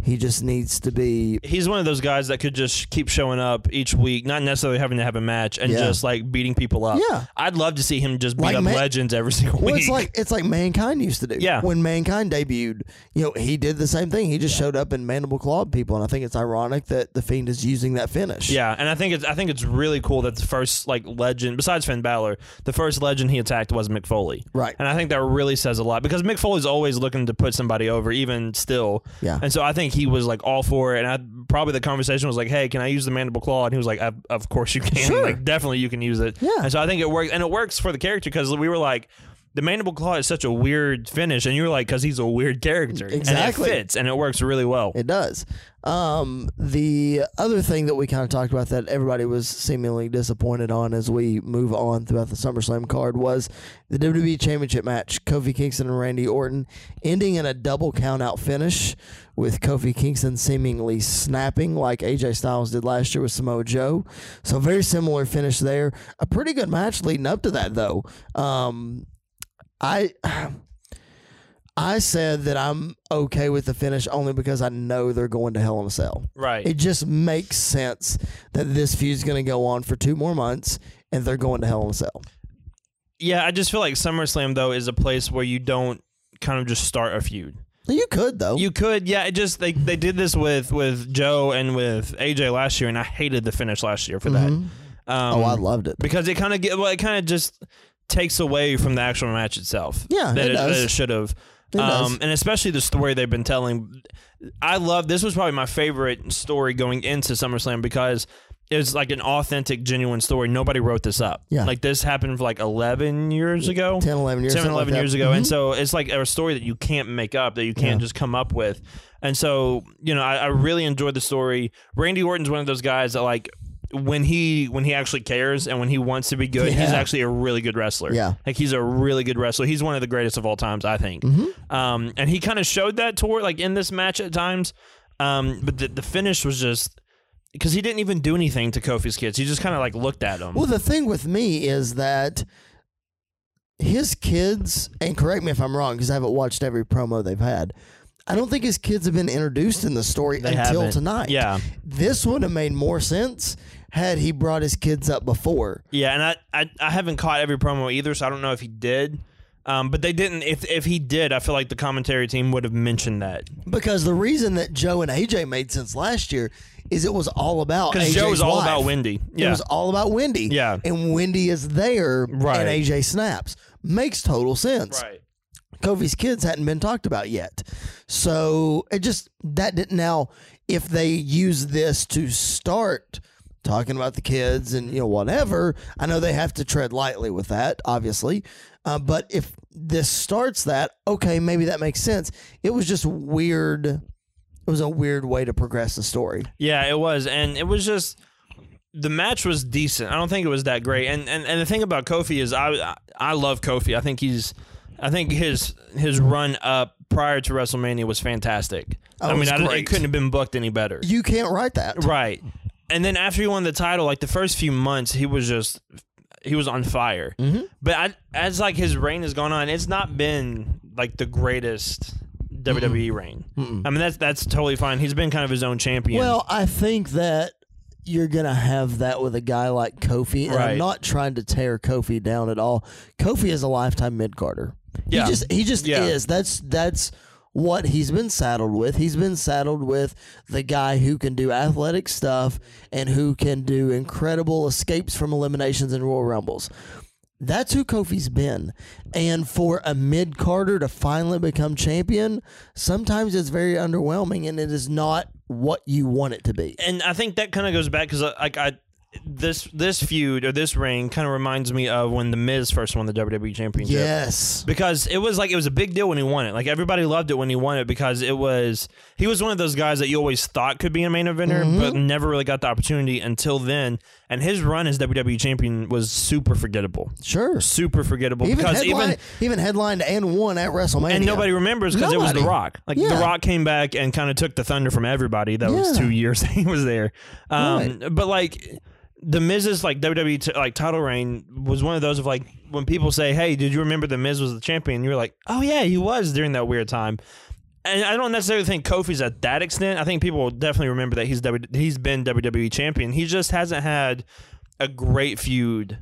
[0.08, 1.38] He just needs to be.
[1.44, 4.80] He's one of those guys that could just keep showing up each week, not necessarily
[4.80, 5.80] having to have a match, and Yeah.
[5.80, 6.98] just like beating people up.
[7.10, 7.26] Yeah.
[7.36, 9.82] I'd love to see him just beat Like up legends every single Well, week.
[9.84, 11.36] it's like it's like mankind used to do.
[11.42, 11.60] Yeah.
[11.60, 14.28] When mankind debuted, you know, he did the same thing.
[14.32, 17.22] He just showed up and mandible clawed people, and I think it's ironic that the
[17.22, 18.50] fiend is using that finish.
[18.50, 21.58] yeah, and I think it's I think it's really cool that the first like legend,
[21.58, 24.46] besides Finn Balor, the first legend he attacked was Mick Foley.
[24.54, 24.74] Right.
[24.80, 27.54] And I think that really says a lot because Mick Foley's always looking to put
[27.54, 29.04] somebody over, even still.
[29.22, 29.40] Yeah.
[29.42, 31.00] And so I think he was like all for it.
[31.04, 33.74] And I probably the conversation was like, "Hey, can I use the mandible claw?" And
[33.74, 34.96] he was like, "Of- "Of course you can.
[34.98, 35.24] Sure.
[35.24, 36.50] Like definitely you can use it." Yeah.
[36.64, 38.78] And so I think it works, and it works for the character because we were
[38.78, 39.08] like.
[39.58, 42.62] The mandible claw is such a weird finish, and you're like, because he's a weird
[42.62, 43.72] character, Exactly.
[43.72, 44.92] and it fits, and it works really well.
[44.94, 45.48] It does.
[45.84, 50.70] Um, the other thing that we kind of talked about that everybody was seemingly disappointed
[50.70, 53.50] on as we move on throughout the SummerSlam card was
[53.90, 55.26] the WWE Championship match.
[55.26, 56.68] Kofi Kingston and Randy Orton
[57.02, 58.96] ending in a double countout finish
[59.36, 64.06] with Kofi Kingston seemingly snapping like AJ Styles did last year with Samoa Joe.
[64.44, 65.94] So very similar finish there.
[66.20, 68.04] A pretty good match leading up to that though.
[68.36, 69.08] Um,
[69.82, 70.14] I
[71.76, 75.60] I said that I'm okay with the finish only because I know they're going to
[75.60, 76.28] Hell in a Cell.
[76.36, 76.66] Right.
[76.66, 78.18] It just makes sense
[78.54, 80.80] that this feud's going to go on for two more months
[81.12, 82.22] and they're going to Hell in a Cell.
[83.20, 86.04] yeah, I just feel like SummerSlam though is a place where you don't
[86.42, 87.56] kind of just start a feud.
[87.88, 88.58] You could though.
[88.58, 89.24] You could, yeah.
[89.26, 92.98] It just they they did this with with Joe and with AJ last year, and
[92.98, 94.48] I hated the finish last year for that.
[94.48, 94.70] Um,
[95.08, 95.96] oh, I loved it.
[95.98, 97.64] because it kind of get well, it kind of just
[98.10, 100.06] takes away from the actual match itself.
[100.10, 101.36] Yeah, that it it, it should have.
[101.78, 104.02] Um, and especially the story they've been telling.
[104.62, 108.28] I love this was probably my favorite story going into SummerSlam because
[108.70, 110.48] it was like an authentic, genuine story.
[110.48, 111.44] Nobody wrote this up.
[111.50, 111.66] Yeah.
[111.66, 114.00] like this happened like eleven years ago.
[114.00, 114.54] 10, 11 years.
[114.54, 115.32] 10 something 11 like years ago.
[115.32, 115.38] Mhm.
[115.38, 118.06] And so it's like a story that you can't make up, that you can't Yeah.
[118.06, 118.80] just come up with.
[119.22, 121.72] And so, you know, I, I really enjoyed the story.
[121.96, 123.50] Randy Orton's one of those guys that like
[123.92, 127.22] when he when he actually cares and when he wants to be good, he's actually
[127.22, 128.14] a really good wrestler.
[128.14, 128.34] Yeah.
[128.46, 129.66] Like he's a really good wrestler.
[129.66, 131.24] He's one of the greatest of all times, I think.
[131.24, 131.74] Mm-hmm.
[131.76, 134.74] Um, and he kind of showed that toward like in this match at times.
[135.20, 137.00] Um, but the, the finish was just
[137.54, 139.38] because he didn't even do anything to Kofi's kids.
[139.38, 140.54] He just kind of like looked at them.
[140.54, 142.44] Well, the thing with me is that
[143.80, 147.40] his kids, and correct me if I'm wrong because I haven't watched every promo they've
[147.40, 147.74] had.
[148.30, 150.92] I don't think his kids have been introduced in the story They until haven't.
[150.92, 151.30] tonight.
[151.30, 151.60] Yeah.
[151.86, 153.56] This would have made more sense
[153.98, 155.84] had he brought his kids up before.
[155.92, 158.62] Yeah, and I, I I haven't caught every promo either, so I don't know if
[158.62, 159.20] he did.
[159.66, 160.44] Um, but they didn't.
[160.44, 164.06] If if he did, I feel like the commentary team would have mentioned that Because
[164.06, 166.52] the reason that Joe and AJ made sense last year
[166.90, 168.64] is it was all about because Joe was all wife.
[168.66, 169.16] about Wendy.
[169.16, 170.48] It Yeah, was all about Wendy.
[170.50, 170.78] Yeah.
[170.86, 172.62] And Wendy is there Right.
[172.62, 173.58] and AJ snaps.
[173.84, 175.04] Makes total sense.
[175.04, 175.20] right.
[175.82, 177.62] Kofi's kids hadn't been talked about yet.
[178.08, 180.30] So it just that didn't now
[180.70, 183.20] if they use this to start
[183.68, 187.30] talking about the kids and you know whatever, I know they have to tread lightly
[187.30, 188.44] with that, obviously.
[188.86, 192.32] Uh, but if this starts that, okay, maybe that makes sense.
[192.64, 193.86] It was just weird.
[193.86, 196.44] It was a weird way to progress the story.
[196.58, 198.20] Yeah, it was, and it was just
[198.94, 200.12] the match was decent.
[200.12, 201.08] I don't think it was that great.
[201.08, 203.96] And and, and the thing about Kofi is I I love Kofi.
[203.96, 204.54] I think he's
[205.00, 208.98] I think his his run up prior to WrestleMania was fantastic.
[209.22, 211.00] Oh, I mean, I, it couldn't have been booked any better.
[211.04, 212.04] You can't write that.
[212.04, 212.44] Right.
[212.90, 215.82] And then after he won the title, like the first few months, he was just
[216.44, 217.36] he was on fire.
[217.38, 217.64] Mm-hmm.
[217.82, 222.14] But I, as like his reign has gone on, it's not been like the greatest
[222.54, 223.46] WWE reign.
[223.58, 225.00] I mean, that's that's totally fine.
[225.00, 226.20] He's been kind of his own champion.
[226.20, 227.52] Well, I think that
[228.06, 231.78] you're gonna have that with a guy like Kofi, and I'm not trying to tear
[231.78, 232.86] Kofi down at all.
[233.20, 234.74] Kofi is a lifetime mid carder.
[235.08, 235.26] Yeah.
[235.26, 236.04] He just he just Yeah.
[236.06, 236.26] is.
[236.26, 237.12] That's that's
[237.58, 238.98] what he's been saddled with.
[238.98, 240.14] He's been saddled with
[240.48, 242.60] the guy who can do athletic stuff
[242.92, 246.70] and who can do incredible escapes from eliminations and Royal Rumbles.
[247.40, 248.74] That's who Kofi's been.
[249.12, 252.44] And for a mid carder to finally become champion,
[252.76, 256.76] sometimes it's very underwhelming and it is not what you want it to be.
[256.86, 258.74] and I think that kind of goes back because like I
[259.26, 262.96] this this feud or this reign kind of reminds me of when the Miz first
[262.96, 263.94] won the WWE Championship.
[263.96, 264.64] Yes.
[264.66, 266.54] because it was like it was a big deal when he won it.
[266.54, 269.58] Like everybody loved it when he won it because it was he was one of
[269.58, 271.80] those guys that you always thought could be a main eventer, Mm-hmm.
[271.80, 273.98] but never really got the opportunity until then.
[274.30, 277.62] And his run as WWE champion was super forgettable, Sure.
[277.62, 279.20] super forgettable Even because headline, even.
[279.40, 281.12] even headlined and won at WrestleMania.
[281.12, 282.80] And nobody remembers because it was The Rock.
[282.86, 283.08] Like Yeah.
[283.16, 285.56] The Rock came back and kind of took the thunder from everybody.
[285.56, 287.14] That was two years he was there.
[287.50, 288.14] Um, Right.
[288.14, 288.68] But like
[289.30, 292.86] the Miz's like WWE t- like title reign was one of those of like when
[292.86, 295.84] people say, "Hey, did you remember the Miz was the champion?" You're like, "Oh yeah,
[295.84, 297.20] he was during that weird time."
[297.86, 300.00] And I don't necessarily think Kofi's at that extent.
[300.00, 303.12] I think people will definitely remember that he's w- he's been WWE champion.
[303.12, 304.24] He just hasn't had
[304.80, 305.98] a great feud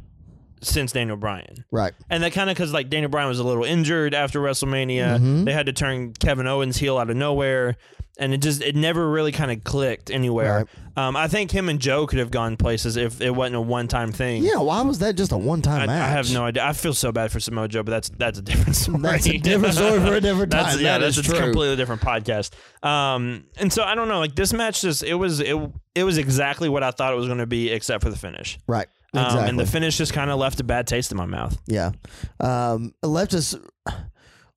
[0.62, 1.64] since Daniel Bryan.
[1.72, 1.94] Right.
[2.10, 5.44] And that kind of because like Daniel Bryan was a little injured after WrestleMania, Mm-hmm.
[5.46, 7.76] they had to turn Kevin Owens heel out of nowhere,
[8.18, 10.66] and it just it never really kind of clicked anywhere.
[10.98, 13.88] Um, I think him and Joe could have gone places if it wasn't a one
[13.88, 14.44] time thing.
[14.44, 16.02] Yeah, why was that just a one time match?
[16.02, 16.64] I have no idea.
[16.66, 19.00] I feel so bad for Samoa Joe, but that's that's a different story.
[19.02, 20.64] That's a different story for a different time.
[20.64, 21.38] That's, yeah, That that's a true.
[21.38, 22.52] completely different podcast.
[22.88, 24.20] Um, and so I don't know.
[24.20, 25.56] Like this match, just it was it
[25.96, 28.58] it was exactly what I thought it was going to be, except for the finish.
[28.68, 28.88] Right.
[29.14, 31.58] Um, and the finish just kind of left a bad taste in my mouth.
[31.68, 31.92] Yeah.
[32.42, 33.56] Um, it left us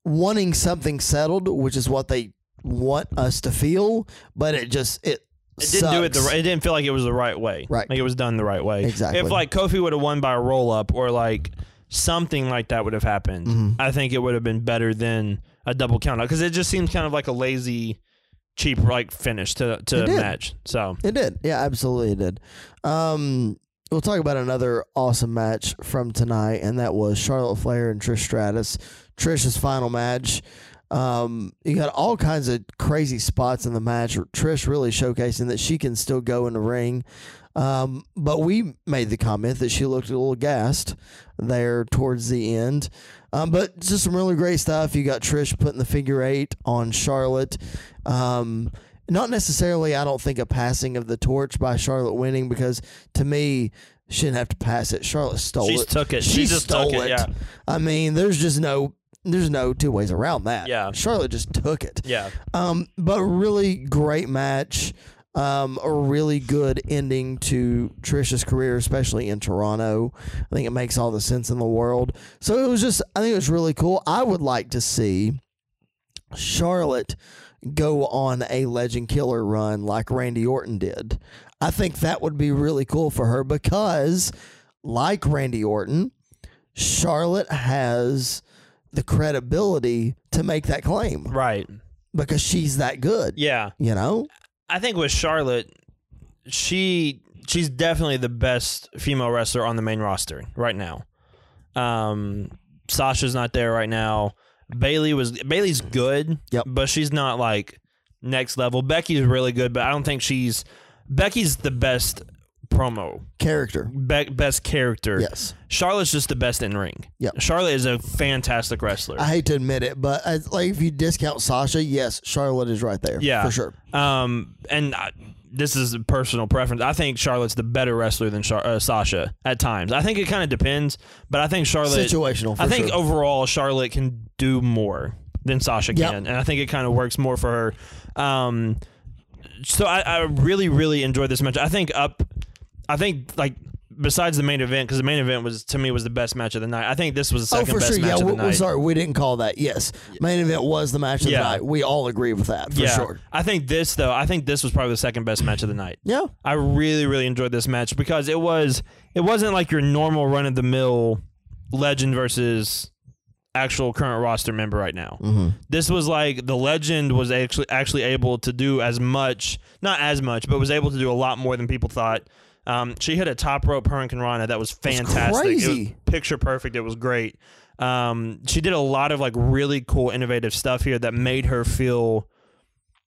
[0.03, 5.25] wanting something settled, which is what they want us to feel, but it just it
[5.59, 6.37] It didn't do it the right.
[6.39, 7.65] It didn't feel like it was the right way.
[7.69, 7.89] Right.
[7.89, 8.85] Like it was done the right way.
[8.85, 9.19] Exactly.
[9.19, 11.51] If like Kofi would have won by a roll up or like
[11.89, 13.75] something like that would have happened, Mhm.
[13.79, 16.69] I think it would have been better than a double count out because it just
[16.69, 17.99] seems kind of like a lazy,
[18.55, 20.53] cheap like finish to to match.
[20.65, 21.39] So It did.
[21.43, 22.39] Yeah, absolutely it did.
[22.83, 23.57] Um,
[23.91, 28.19] we'll talk about another awesome match from tonight, and that was Charlotte Flair and Trish
[28.19, 28.77] Stratus.
[29.17, 30.41] Trish's final match.
[30.91, 34.17] Um, you got all kinds of crazy spots in the match.
[34.17, 37.03] Trish really showcasing that she can still go in the ring.
[37.55, 40.95] Um, but we made the comment that she looked a little gassed
[41.37, 42.89] there towards the end.
[43.33, 44.95] Um, but just some really great stuff.
[44.95, 47.57] You got Trish putting the figure eight on Charlotte.
[48.05, 48.71] Um,
[49.09, 52.81] not necessarily, I don't think, a passing of the torch by Charlotte winning because
[53.15, 53.71] to me,
[54.09, 55.05] she didn't have to pass it.
[55.05, 55.87] Charlotte stole she it.
[55.87, 56.23] took it.
[56.23, 57.09] She, She, just stole took it.
[57.09, 57.27] Yeah.
[57.67, 60.67] I mean, there's just no, there's no two ways around that.
[60.67, 60.91] Yeah.
[60.93, 62.01] Charlotte just took it.
[62.05, 62.29] Yeah.
[62.53, 64.93] Um, but really great match.
[65.35, 70.13] Um, a really good ending to Trisha's career, especially in Toronto.
[70.25, 72.13] I think it makes all the sense in the world.
[72.41, 74.01] So it was just, I think it was really cool.
[74.07, 75.39] I would like to see
[76.35, 77.15] Charlotte
[77.73, 81.19] go on a legend killer run like Randy Orton did.
[81.61, 84.31] I think that would be really cool for her because,
[84.83, 86.11] like Randy Orton,
[86.73, 88.41] Charlotte has
[88.91, 91.67] the credibility to make that claim Right.
[92.15, 93.35] because she's that good.
[93.37, 93.71] Yeah.
[93.79, 94.27] You know?
[94.69, 95.71] I think with Charlotte,
[96.47, 101.03] she she's definitely the best female wrestler on the main roster right now.
[101.75, 102.51] Um,
[102.87, 104.33] Sasha's not there right now.
[104.77, 106.63] Bayley was Bayley's good, Yep.
[106.67, 107.79] but she's not like
[108.21, 108.81] next level.
[108.81, 110.63] Becky's really good, but I don't think she's
[111.09, 112.21] Becky's the best
[112.69, 113.83] promo, Character.
[113.85, 115.19] be- best character.
[115.19, 115.53] Yes.
[115.67, 117.05] Charlotte's just the best in ring.
[117.19, 117.41] Yep.
[117.41, 119.19] Charlotte is a fantastic wrestler.
[119.19, 122.81] I hate to admit it, but uh, like if you discount Sasha, yes, Charlotte is
[122.83, 123.19] right there.
[123.21, 123.43] Yeah.
[123.45, 123.73] For sure.
[123.93, 125.11] Um, and I,
[125.51, 126.81] this is a personal preference.
[126.81, 129.91] I think Charlotte's the better wrestler than Char- uh, Sasha at times.
[129.91, 130.97] I think it kind of depends,
[131.29, 132.07] but I think Charlotte.
[132.07, 132.55] Situational.
[132.55, 132.97] For I think sure.
[132.97, 136.11] overall Charlotte can do more than Sasha Yep.
[136.11, 137.73] can, and I think it kind of works more for
[138.15, 138.21] her.
[138.21, 138.77] Um,
[139.63, 141.57] so I, I really, really enjoyed this match.
[141.57, 142.21] I think up,
[142.89, 143.55] I think like
[144.01, 146.55] besides the main event because the main event was to me was the best match
[146.55, 146.89] of the night.
[146.89, 148.01] I think this was the Oh, second for best sure.
[148.01, 148.55] match Yeah, of the we, night.
[148.55, 149.57] sorry, we didn't call that.
[149.57, 151.39] Yes, main event was the match of Yeah.
[151.43, 151.65] the night.
[151.65, 153.19] We all agree with that for yeah, sure.
[153.31, 154.11] I think this though.
[154.11, 155.99] I think this was probably the second best match of the night.
[156.03, 158.83] Yeah, I really, really enjoyed this match because it was
[159.15, 161.21] it wasn't like your normal run of the mill
[161.71, 162.89] legend versus
[163.55, 165.17] actual current roster member right now.
[165.21, 165.49] mm-hmm.
[165.69, 170.21] This was like the legend was actually actually able to do as much, not as
[170.21, 172.21] much, but was able to do a lot more than people thought.
[172.69, 175.17] Um, she hit a top rope hurricanrana that was fantastic.
[175.17, 175.95] It was crazy.
[176.05, 176.75] picture perfect.
[176.75, 177.35] It was great.
[177.79, 181.63] Um, she did a lot of like really cool, innovative stuff here that made her
[181.65, 182.27] feel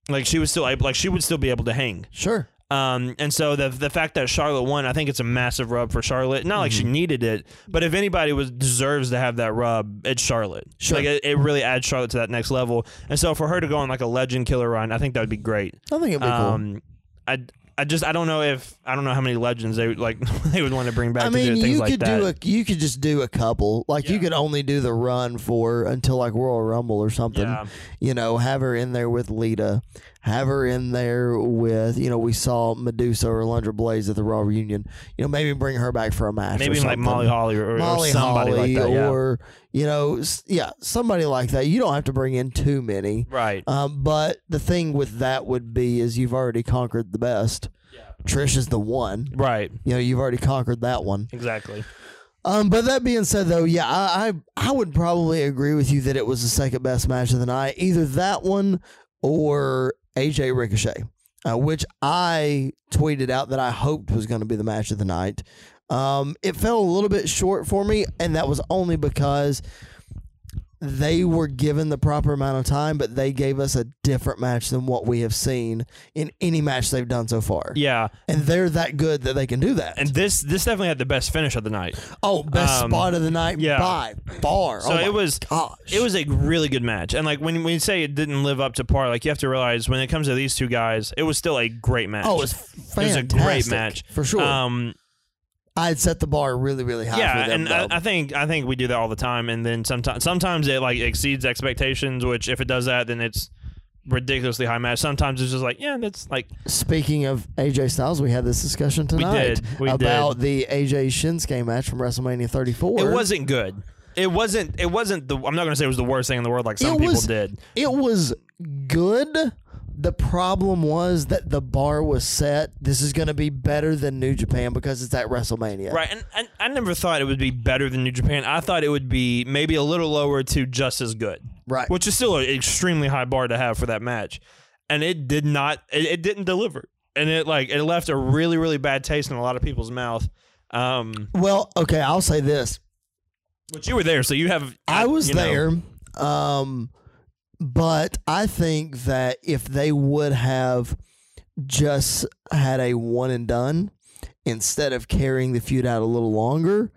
[0.09, 2.07] like she was still able, like she would still be able to hang.
[2.11, 2.48] sure.
[2.70, 5.92] Um, and so the the fact that Charlotte won, I think it's a massive rub
[5.92, 6.46] for Charlotte.
[6.46, 10.22] Not like she needed it, but if anybody was deserves to have that rub, it's
[10.22, 10.66] Charlotte.
[10.79, 10.96] Sure.
[10.96, 12.87] Like it, it really adds Charlotte to that next level.
[13.11, 15.20] And so for her to go on like a legend killer run, I think that
[15.20, 15.75] would be great.
[15.92, 16.35] I think it'd be cool.
[16.35, 16.83] Um,
[17.29, 17.40] I
[17.78, 20.18] I just I don't know if I don't know how many legends they would like
[20.46, 22.18] they would want to bring back I to mean, you like could that.
[22.20, 23.85] do a you could just do a couple.
[23.88, 27.42] Like you could only do the run for until like Royal Rumble or something.
[27.42, 27.66] yeah,
[28.00, 29.82] You know, have her in there with Lita,
[30.22, 34.22] have her in there with you know we saw Medusa or Alundra Blaze at the
[34.22, 34.87] Raw reunion.
[35.16, 36.61] You know, maybe bring her back for a match.
[36.61, 36.98] maybe or like.
[36.98, 38.90] Molly Holly or, or Molly somebody Holly like that.
[38.92, 39.08] yeah.
[39.08, 39.40] or
[39.72, 41.66] you know yeah somebody like that.
[41.66, 43.26] You don't have to bring in too many.
[43.28, 43.66] Right.
[43.66, 47.68] Um, but the thing with that would be is you've already conquered the best.
[48.24, 49.28] Trish is the one.
[49.35, 49.72] Right.
[49.85, 51.28] You know, you've already conquered that one.
[51.32, 51.85] Exactly.
[52.44, 56.00] Um, but that being said, though, yeah, I, I I would probably agree with you
[56.02, 57.74] that it was the second best match of the night.
[57.76, 58.80] Either that one
[59.22, 61.05] or AJ Ricochet,
[61.44, 64.98] uh, which I tweeted out that I hoped was going to be the match of
[64.98, 65.42] the night.
[65.90, 69.62] Um, it fell a little bit short for me, and that was only because
[70.83, 74.68] they were given the proper amount of time, but they gave us a different match
[74.68, 77.73] than what we have seen in any match they've done so far.
[77.77, 79.97] Yeah, And they're that good that they can do that.
[79.97, 81.97] and this this definitely had the best finish of the night.
[82.25, 83.79] oh, best um, spot of the night yeah.
[83.79, 84.81] by far.
[84.81, 85.79] So oh it was gosh.
[85.92, 87.14] it was a really good match.
[87.14, 89.49] And like when we say it didn't live up to par, like you have to
[89.49, 92.27] realize when it comes to these two guys, it was still a great match.
[92.27, 92.99] Oh, it was fantastic.
[92.99, 94.42] It was a great match for sure.
[94.42, 94.95] Um,
[95.76, 97.66] I had set the bar really, really high yeah, for them.
[97.66, 97.96] and I.
[97.96, 100.82] I think I think we do that all the time, and then sometimes sometimes it
[100.82, 102.24] like exceeds expectations.
[102.24, 103.50] Which if it does that, then it's
[104.06, 104.98] ridiculously high match.
[104.98, 109.06] Sometimes it's just like yeah, that's like Speaking of AJ Styles, we had this discussion
[109.06, 109.80] tonight did.
[109.80, 113.00] We about the AJ Shinsuke match from WrestleMania 34.
[113.00, 113.82] it wasn't good.
[114.14, 114.78] It wasn't.
[114.78, 115.37] It wasn't the.
[115.37, 117.00] I'm not gonna say it was the worst thing in the world, like some It
[117.00, 117.58] people did.
[117.74, 118.35] It was
[118.87, 119.52] good.
[120.03, 122.73] The problem was that the bar was set.
[122.81, 125.93] This is going to be better than New Japan because it's at WrestleMania.
[125.93, 128.45] Right, and, and I never thought it would be better than New Japan.
[128.45, 131.41] I thought it would be maybe a little lower to just as good.
[131.69, 131.88] Right.
[131.88, 134.41] which is still an extremely high bar to have for that match.
[134.91, 138.59] And it did not, it, it didn't deliver, and it like it left a really
[138.59, 140.29] really bad taste in a lot of people's mouth.
[140.73, 142.81] Um, Well, okay, I'll say this.
[143.73, 144.77] but you were there, so you have.
[144.88, 146.27] I was you know, there.
[146.27, 146.91] Um,
[147.62, 150.96] but I think that if they would have
[151.66, 153.90] just had a one and done
[154.44, 156.90] instead of carrying the feud out a little longer,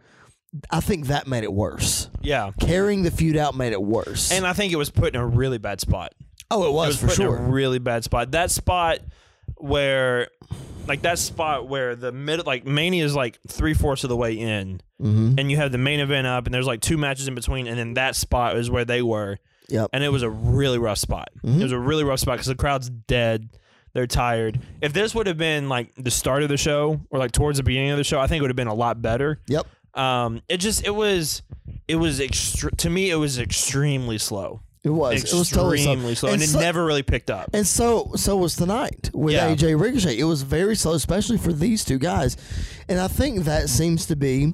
[0.71, 2.09] I think that made it worse.
[2.21, 4.31] yeah, Carrying the feud out made it worse.
[4.31, 6.13] and I think it was put in a really bad spot.
[6.49, 7.51] oh, it It was, was for put in a sure.
[7.51, 8.31] really bad spot.
[8.31, 8.99] That spot
[9.57, 10.29] where,
[10.87, 14.33] like that spot where the mid, like Mania is like three fourths of the way
[14.33, 15.35] in, mm-hmm.
[15.37, 17.77] and you have the main event up, and there's like two matches in between, and
[17.77, 19.37] then that spot is where they were.
[19.69, 19.89] Yep.
[19.93, 21.29] and it was a really rough spot.
[21.45, 21.59] Mhm.
[21.59, 23.49] It was a really rough spot because the crowd's dead.
[23.93, 24.59] They're tired.
[24.81, 27.63] If this would have been like the start of the show or like towards the
[27.63, 29.39] beginning of the show, I think it would have been a lot better.
[29.47, 29.65] Yep.
[29.93, 31.41] Um, it just it was
[31.87, 35.23] it was extre- to me it was extremely slow, It was.
[35.23, 35.93] It was totally slow.
[35.93, 37.51] extremely slow, and, it so- never really picked up.
[37.53, 39.47] And so so was tonight with Yeah.
[39.55, 40.17] AJ Ricochet.
[40.19, 42.35] It was very slow, especially for these two guys.
[42.89, 44.53] And I think that seems to be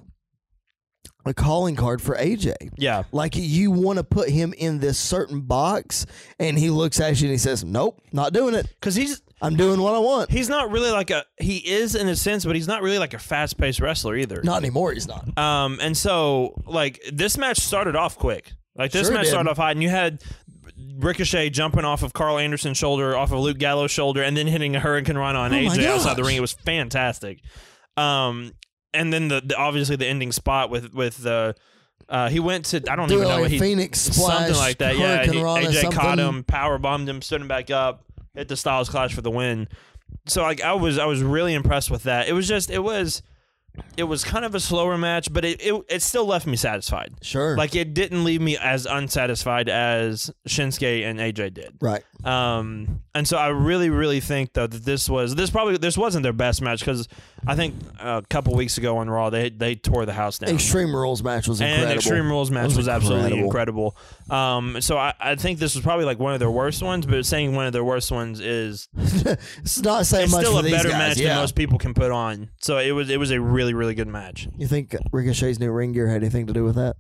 [1.25, 2.53] a calling card for AJ.
[2.77, 6.05] yeah, Like you want to put him in this certain box,
[6.39, 8.67] and he looks at you and he says, "Nope, not doing it.
[8.79, 12.07] because he's I'm doing what I want." he's not really like a he is in
[12.07, 14.41] a sense, but he's not really like a fast paced wrestler either.
[14.43, 14.93] Not anymore.
[14.93, 15.38] He's not.
[15.38, 18.53] Um, and so like this match started off quick.
[18.75, 19.31] Like this Sure match did.
[19.31, 20.23] started off hot, and you had
[20.97, 24.75] Ricochet jumping off of Karl Anderson's shoulder, off of Luke Gallows' shoulder, and then hitting
[24.75, 26.36] a hurricanrana on Oh AJ outside the ring.
[26.36, 27.39] It was fantastic.
[27.97, 28.53] Um,
[28.93, 31.56] and then the, the obviously the ending spot with with the.
[32.10, 34.56] Uh, he went to I don't Do even know like what he Phoenix splash, something
[34.58, 34.97] like that.
[34.97, 38.89] Yeah, he- AJ caught him, power bombed him, stood him back up, hit the Styles
[38.89, 39.69] Clash for the win.
[40.27, 42.27] So like I was I was really impressed with that.
[42.27, 43.21] It was just it was
[43.95, 47.13] it was kind of a slower match, but it it, it still left me satisfied.
[47.21, 47.56] Sure.
[47.56, 51.75] Like it didn't leave me as unsatisfied as Shinsuke and AJ did.
[51.80, 52.04] right.
[52.23, 56.23] Um, and so I really, really think though that this was this probably this wasn't
[56.23, 57.07] their best match because
[57.45, 60.53] I think a couple weeks ago on Raw they they tore the house down.
[60.53, 61.89] Extreme Rules match was incredible.
[61.89, 63.97] And Extreme Rules match was was, absolutely incredible.
[64.29, 67.25] Um, so I, I think this was probably like one of their worst ones, but
[67.25, 70.89] saying one of their worst ones is it's not saying it's much still a better
[70.89, 70.97] guys.
[70.97, 71.29] match yeah.
[71.29, 72.49] than most people can put on.
[72.60, 74.47] So it was it was a really really good match.
[74.57, 76.95] You think Ricochet's new ring gear had anything to do with that?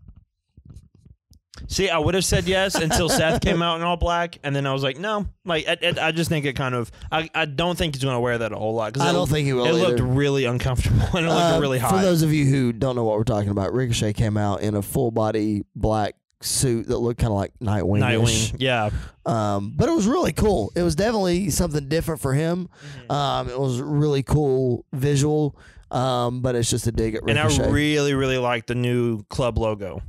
[1.67, 4.65] See, I would have said yes until Seth came out in all black, and then
[4.67, 5.27] I was like, no.
[5.45, 6.91] Like, I, I- I just think it kind of.
[7.11, 8.93] I, I don't think he's going to wear that a whole lot.
[8.93, 11.59] Cause I it- don't think he will It looked really uncomfortable and it looked Uh,
[11.61, 11.91] really hot.
[11.91, 14.75] For those of you who don't know what we're talking about, Ricochet came out in
[14.75, 17.99] a full body black suit that looked kind of like Nightwing.
[18.01, 18.89] Nightwing, yeah,
[19.27, 20.71] Um, but it was really cool.
[20.75, 22.67] It was definitely something different for him.
[23.03, 23.11] Mm-hmm.
[23.11, 25.55] Um, it was really cool visual.
[25.91, 27.57] Um, but it's just a dig at Ricochet.
[27.63, 30.01] and I really, really like the new club logo.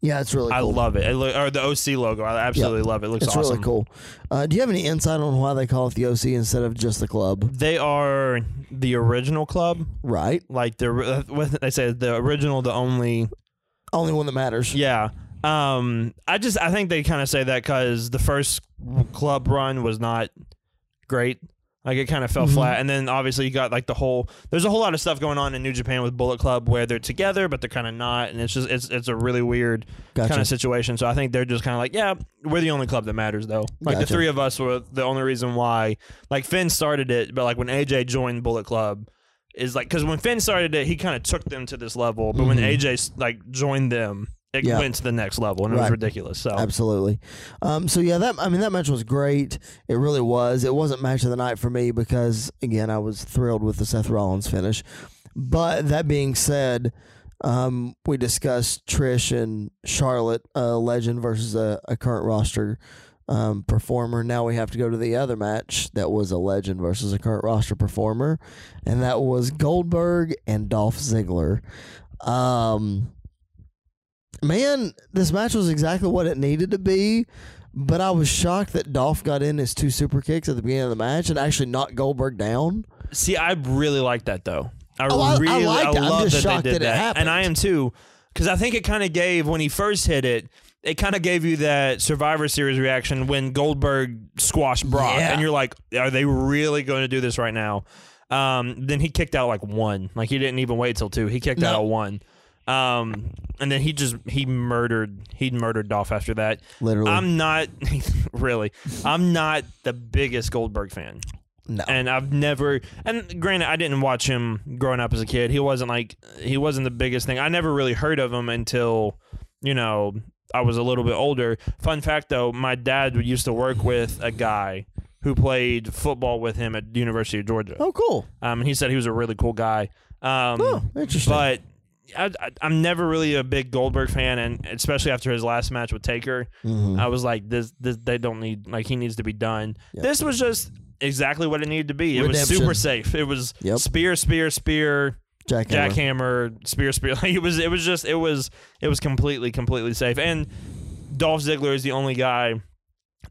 [0.00, 0.56] Yeah, it's really cool.
[0.56, 0.72] I cool.
[0.72, 1.04] love it.
[1.08, 2.22] it look, or the OC logo.
[2.24, 3.06] I absolutely love it.
[3.06, 3.52] It looks it's awesome.
[3.52, 3.86] really cool.
[4.30, 6.74] Uh, do you have any insight on why they call it the OC instead of
[6.74, 7.40] just the club?
[7.52, 10.42] They are the original club, Right.
[10.48, 13.28] like the what they say the original, the only.
[13.92, 14.72] Only one that matters.
[14.74, 15.08] Yeah.
[15.42, 16.14] Um.
[16.28, 18.60] I just I think they kind of say that because the first
[19.12, 20.30] club run was not
[21.08, 21.38] great.
[21.82, 22.52] Like it kind of fell Mhm.
[22.52, 24.28] flat, and then obviously you got like the whole.
[24.50, 26.84] There's a whole lot of stuff going on in New Japan with Bullet Club where
[26.84, 29.86] they're together but they're kind of not, and it's just it's it's a really weird
[30.12, 30.28] Gotcha.
[30.28, 30.98] kind of situation.
[30.98, 32.14] So I think they're just kind of like, yeah,
[32.44, 33.64] we're the only club that matters though.
[33.80, 35.96] Like the three of us were the only reason why.
[36.28, 39.08] Like Finn started it, but like when AJ joined Bullet Club,
[39.54, 42.34] is like because when Finn started it, he kind of took them to this level,
[42.34, 42.74] but when Mhm.
[42.76, 44.78] AJ like joined them, it Yeah.
[44.78, 46.38] went to the next level, and it was ridiculous.
[46.38, 47.20] So Absolutely.
[47.62, 49.58] Um, so yeah, that I mean that match was great.
[49.88, 50.64] It really was.
[50.64, 53.86] It wasn't match of the night for me because again I was thrilled with the
[53.86, 54.82] Seth Rollins finish.
[55.36, 56.92] But that being said,
[57.42, 62.78] Um, we discussed Trish and Charlotte, a legend versus a, a current roster
[63.28, 64.22] um, performer.
[64.22, 67.18] Now we have to go to the other match that was a legend versus a
[67.18, 68.38] current roster performer,
[68.84, 71.60] and that was Goldberg and Dolph Ziggler.
[72.20, 73.12] Um,
[74.42, 77.26] man, this match was exactly what it needed to be.
[77.72, 80.84] But I was shocked that Dolph got in his two super kicks at the beginning
[80.84, 82.84] of the match and actually knocked Goldberg down.
[83.12, 84.72] See, I really like that though.
[84.98, 85.98] I Oh, I- I really, liked it.
[86.02, 87.92] I'm love that they did that it that, and I am too,
[88.34, 90.48] because I think it kind of gave when he first hit it.
[90.82, 95.32] It kind of gave you that Survivor Series reaction when Goldberg squashed Brock, Yeah.
[95.32, 97.84] and you're like, "Are they really going to do this right now?"
[98.30, 101.26] Um, then he kicked out like one, like he didn't even wait till two.
[101.28, 101.68] He kicked No.
[101.68, 102.20] out one,
[102.70, 106.60] um, and then he just he murdered he murdered Dolph after that.
[106.80, 107.10] Literally.
[107.10, 107.68] I'm not
[108.32, 108.72] really.
[109.04, 111.20] I'm not the biggest Goldberg fan
[111.70, 111.84] no.
[111.88, 115.50] and I've never and granted I didn't watch him growing up as a kid.
[115.50, 117.38] He wasn't like he wasn't the biggest thing.
[117.38, 119.18] I never really heard of him until
[119.62, 120.14] you know
[120.52, 121.58] I was a little bit older.
[121.80, 124.86] Fun fact though, my dad used to work with a guy
[125.22, 127.76] who played football with him at the University of Georgia.
[127.78, 128.26] oh, cool.
[128.40, 129.90] Um, and he said he was a really cool guy.
[130.22, 131.30] Um, Oh, interesting.
[131.30, 131.60] but
[132.16, 135.92] I, I, I'm never really a big Goldberg fan, and especially after his last match
[135.92, 136.98] with Taker, Mhm.
[136.98, 139.76] I was like, this, this, they don't need, like, he needs to be done.
[139.94, 140.02] Yep.
[140.02, 142.18] This was just exactly what it needed to be.
[142.18, 142.40] It Redemption.
[142.40, 143.14] was super safe.
[143.14, 143.78] It was Yep.
[143.78, 145.90] spear, spear, spear, Jackhammer.
[145.90, 147.14] jackhammer, spear, spear.
[147.22, 148.50] Like it was, it was just, it was,
[148.80, 150.18] it was completely, completely safe.
[150.18, 150.46] And
[151.16, 152.60] Dolph Ziggler is the only guy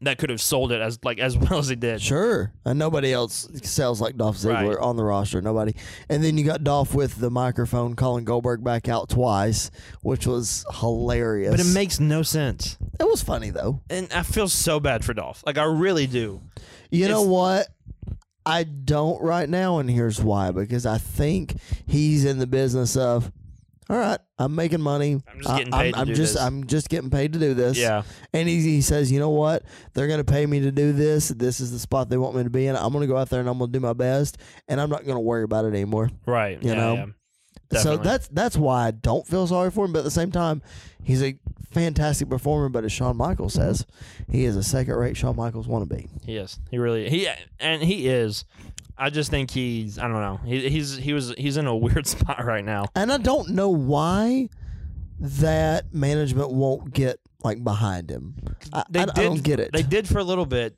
[0.02, 2.00] that could have sold it as like as well as he did.
[2.00, 2.52] Sure.
[2.64, 4.78] And nobody else sells like Dolph Ziggler Right.
[4.78, 5.42] on the roster.
[5.42, 5.74] Nobody.
[6.08, 9.70] And then you got Dolph with the microphone calling Goldberg back out twice,
[10.02, 11.50] which was hilarious.
[11.50, 12.78] But it makes no sense.
[12.98, 13.82] it was funny though.
[13.90, 15.42] And I feel so bad for Dolph.
[15.46, 16.40] Like I really do.
[16.90, 17.68] You know what?
[18.46, 20.50] I don't right now, and here's why.
[20.50, 21.54] Because I think
[21.86, 23.30] he's in the business of,
[23.90, 25.20] all right, I'm making money.
[25.26, 27.40] I'm just getting paid I'm, to I'm do just this." I'm just getting paid to
[27.40, 27.76] do this.
[27.76, 28.04] Yeah.
[28.32, 29.64] And he, he says, you know what?
[29.94, 31.28] They're going to pay me to do this.
[31.28, 32.76] This is the spot they want me to be in.
[32.76, 34.38] I'm going to go out there and I'm going to do my best,
[34.68, 36.08] and I'm not going to worry about it anymore.
[36.24, 36.62] Right.
[36.62, 36.94] You yeah, know?
[36.94, 37.06] yeah.
[37.78, 39.92] So that's that's why I don't feel sorry for him.
[39.92, 40.62] But at the same time,
[41.02, 41.38] he's a
[41.70, 42.68] fantastic performer.
[42.68, 43.86] But as Shawn Michaels says,
[44.28, 46.08] he is a second-rate Shawn Michaels wannabe.
[46.24, 46.58] He is.
[46.70, 48.44] He really he and he is.
[48.98, 50.40] I just think he's I don't know.
[50.44, 52.86] He, he's he was he's in a weird spot right now.
[52.94, 54.48] And I don't know why
[55.20, 58.34] that management won't get like behind him.
[58.72, 59.70] I, They I, did I don't get it.
[59.72, 60.76] They did for a little bit,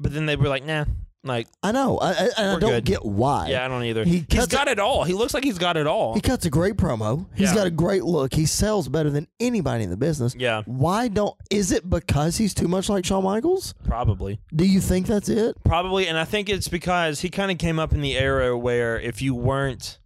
[0.00, 0.86] but then they were like, nah.
[1.26, 1.98] Like, I know.
[1.98, 2.84] I, I, I don't good.
[2.84, 3.48] get why.
[3.48, 4.04] yeah, I don't either.
[4.04, 5.04] He he's got it all.
[5.04, 6.14] He looks like he's got it all.
[6.14, 7.26] He cuts a great promo.
[7.34, 7.54] He's Yeah.
[7.56, 8.32] got a great look.
[8.34, 10.34] He sells better than anybody in the business.
[10.38, 11.34] yeah, Why don't?
[11.50, 13.74] Is it because he's too much like Shawn Michaels?
[13.84, 14.40] probably.
[14.54, 15.56] Do you think that's it?
[15.64, 18.98] Probably, and I think it's because he kind of came up in the era where
[19.00, 19.98] if you weren't,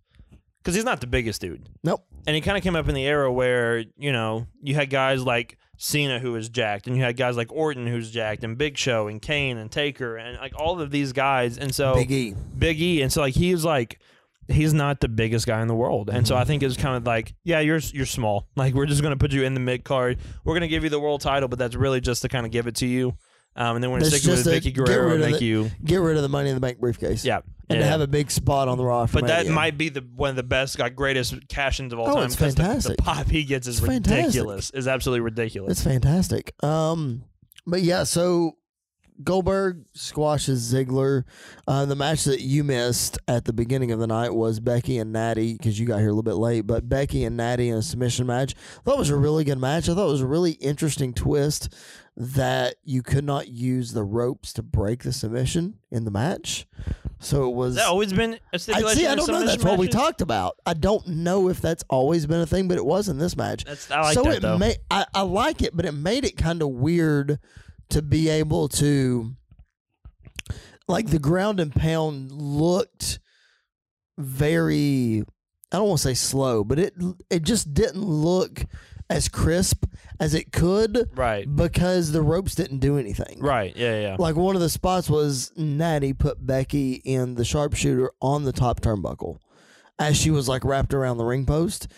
[0.63, 2.05] because he's not the biggest dude, Nope.
[2.27, 5.23] and he kind of came up in the era where you know you had guys
[5.23, 8.77] like Cena who was jacked, and you had guys like Orton who's jacked, and Big
[8.77, 12.35] Show, and Kane, and Taker, and like all of these guys, and so Big E.
[12.59, 13.99] Big E, and so like he's like
[14.47, 16.43] he's not the biggest guy in the world, and so Mm-hmm.
[16.43, 18.47] I think it's kind of like yeah, you're you're small.
[18.57, 20.19] Like we're just gonna put you in the mid card.
[20.45, 22.67] We're gonna give you the world title, but that's really just to kind of give
[22.67, 23.15] it to you.
[23.57, 25.97] Um, and then we're gonna That's stick with Vickie Guerrero and make the- you Get
[25.97, 27.25] rid of the Money in the Bank briefcase.
[27.25, 27.41] yeah.
[27.71, 27.85] And yeah.
[27.87, 29.21] to have a big spot on the roster.
[29.21, 29.55] but that maybe.
[29.55, 32.25] might be the one of the best, got greatest cash-ins of all Oh, time.
[32.25, 34.71] it's 'cause the- The, pop he gets is It's ridiculous.
[34.71, 35.73] Is absolutely ridiculous.
[35.73, 36.53] It's fantastic.
[36.65, 37.23] Um,
[37.67, 38.57] but yeah, so
[39.23, 41.25] Goldberg squashes Ziggler.
[41.69, 45.13] Uh, the match that you missed at the beginning of the night was Becky and
[45.13, 46.63] Natty because you got here a little bit late.
[46.63, 48.55] But Becky and Natty in a submission match.
[48.79, 49.89] I thought it was a really good match.
[49.91, 51.69] I thought it was a really interesting twist
[52.23, 56.67] that you could not use the ropes to break the submission in the match.
[57.19, 57.77] So it was.
[57.77, 58.99] That always been a I stipulation?
[58.99, 59.07] see.
[59.07, 59.47] I don't know.
[59.47, 60.57] That's what we talked about.
[60.67, 63.65] I don't know if that's always been a thing, but it was in this match
[63.65, 64.59] That's I like so that it though.
[64.59, 67.39] ma- I, I like it, but it made it kind of weird
[67.89, 69.33] to be able to
[70.87, 73.19] like the ground and pound looked
[74.19, 75.25] very
[75.73, 76.95] I don't want to say slow, but it
[77.31, 78.65] it just didn't look
[79.09, 79.87] as crisp
[80.21, 81.47] as it could right.
[81.57, 83.41] because the ropes didn't do anything.
[83.41, 83.75] Right.
[83.75, 84.01] Yeah.
[84.01, 84.17] Yeah.
[84.19, 88.81] Like one of the spots was Natty put Becky in the sharpshooter on the top
[88.81, 89.39] turnbuckle
[89.99, 91.89] as she was like wrapped around the ring post.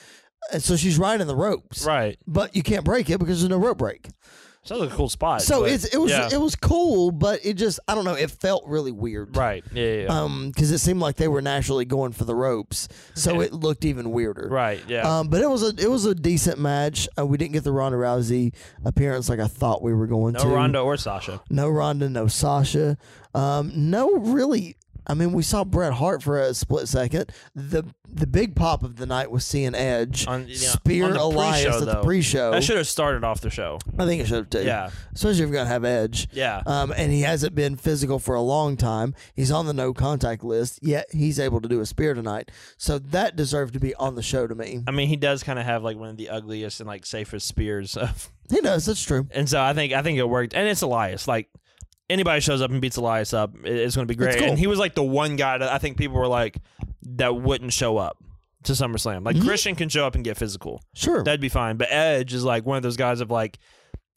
[0.53, 2.19] And so she's riding the ropes Right.
[2.27, 4.09] but you can't break it because there's no rope break.
[4.65, 5.43] Sounds like a cool spot.
[5.43, 6.29] So but- it's it was yeah.
[6.33, 8.15] it was cool, but it just I don't know.
[8.15, 9.65] It felt really weird, right.
[9.73, 9.85] Yeah.
[9.85, 10.03] Yeah.
[10.05, 10.23] yeah.
[10.23, 13.47] Um, because it seemed like they were naturally going for the ropes, so Okay.
[13.47, 14.47] it looked even weirder.
[14.49, 14.81] right.
[14.87, 15.01] Yeah.
[15.19, 17.09] Um, but it was a it was a decent match.
[17.19, 18.55] Uh, we didn't get the Ronda Rousey
[18.85, 20.47] appearance like I thought we were going no to.
[20.49, 21.41] No Ronda or Sasha.
[21.51, 22.97] no Ronda, no Sasha,
[23.35, 27.33] um, no really I mean, we saw Bret Hart for a split second.
[27.55, 27.85] The
[28.15, 31.63] the big pop of the night was seeing Edge On- yeah, spear on the Elias
[31.63, 32.03] pre-show, at the though.
[32.03, 32.51] pre-show.
[32.51, 33.79] That should have started off the show.
[33.99, 34.63] I think it should have too.
[34.65, 34.91] Yeah.
[35.15, 36.29] especially if you're gonna have Edge.
[36.33, 36.63] Yeah.
[36.67, 39.15] Um, and he hasn't been physical for a long time.
[39.35, 42.51] He's on the no contact list, yet he's able to do a spear tonight.
[42.77, 44.83] So that deserved to be on the show to me.
[44.87, 47.47] I mean, he does kind of have like one of the ugliest and like safest
[47.49, 48.85] spears of He does.
[48.85, 49.27] That's true.
[49.31, 51.27] And so I think I think it worked, and it's Elias.
[51.27, 51.49] Like
[52.13, 54.39] anybody shows up and beats Elias up, it- it's going to be great.
[54.39, 54.49] cool.
[54.49, 56.59] And he was like the one guy that I think people were like
[57.03, 58.19] that wouldn't show up
[58.65, 59.25] to SummerSlam.
[59.25, 59.45] Like Mhm.
[59.45, 61.25] Christian can show up and get physical, Sure.
[61.25, 61.77] that'd be fine.
[61.77, 63.59] But Edge is like one of those guys of like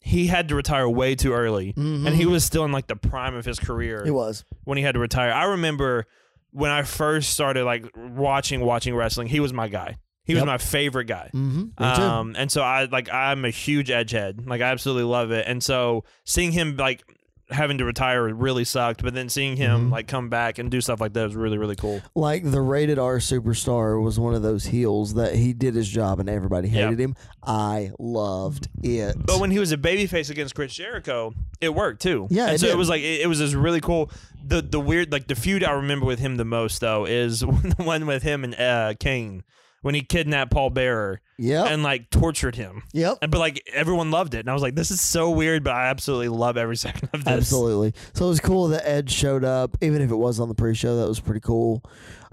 [0.00, 2.06] he had to retire way too early, Mhm.
[2.06, 4.44] and he was still in like the prime of his career He was.
[4.62, 5.32] when he had to retire.
[5.32, 6.06] I remember
[6.52, 9.96] when I first started like watching watching wrestling, he was my guy.
[10.22, 10.46] He was Yep.
[10.46, 11.30] my favorite guy.
[11.34, 11.82] Mm-hmm.
[11.82, 14.44] Um, and so I like I'm a huge edge head.
[14.46, 15.44] Like I absolutely love it.
[15.48, 17.02] And so seeing him like
[17.50, 19.92] having to retire really sucked, but then seeing him Mhm.
[19.92, 22.00] like come back and do stuff like that was really really cool.
[22.14, 26.18] like the rated R superstar was one of those heels that he did his job
[26.18, 26.84] and everybody Yeah.
[26.86, 27.14] hated him.
[27.44, 29.14] I loved it.
[29.24, 32.26] But when he was a babyface against Chris Jericho, it worked too.
[32.30, 32.72] Yeah, and it so did.
[32.74, 34.10] it was like it, it was this really cool.
[34.44, 37.74] The the weird like the feud I remember with him the most though is the
[37.78, 39.44] one with him and uh, Kane
[39.86, 41.68] when he kidnapped Paul Bearer yep.
[41.70, 42.82] and like tortured him.
[42.92, 43.18] yep.
[43.22, 45.74] And but like everyone loved it, and I was like, "This is so weird," but
[45.74, 47.32] I absolutely love every second of this.
[47.32, 47.94] Absolutely.
[48.12, 50.96] So it was cool that Edge showed up, even if it was on the pre-show.
[50.96, 51.84] That was pretty cool.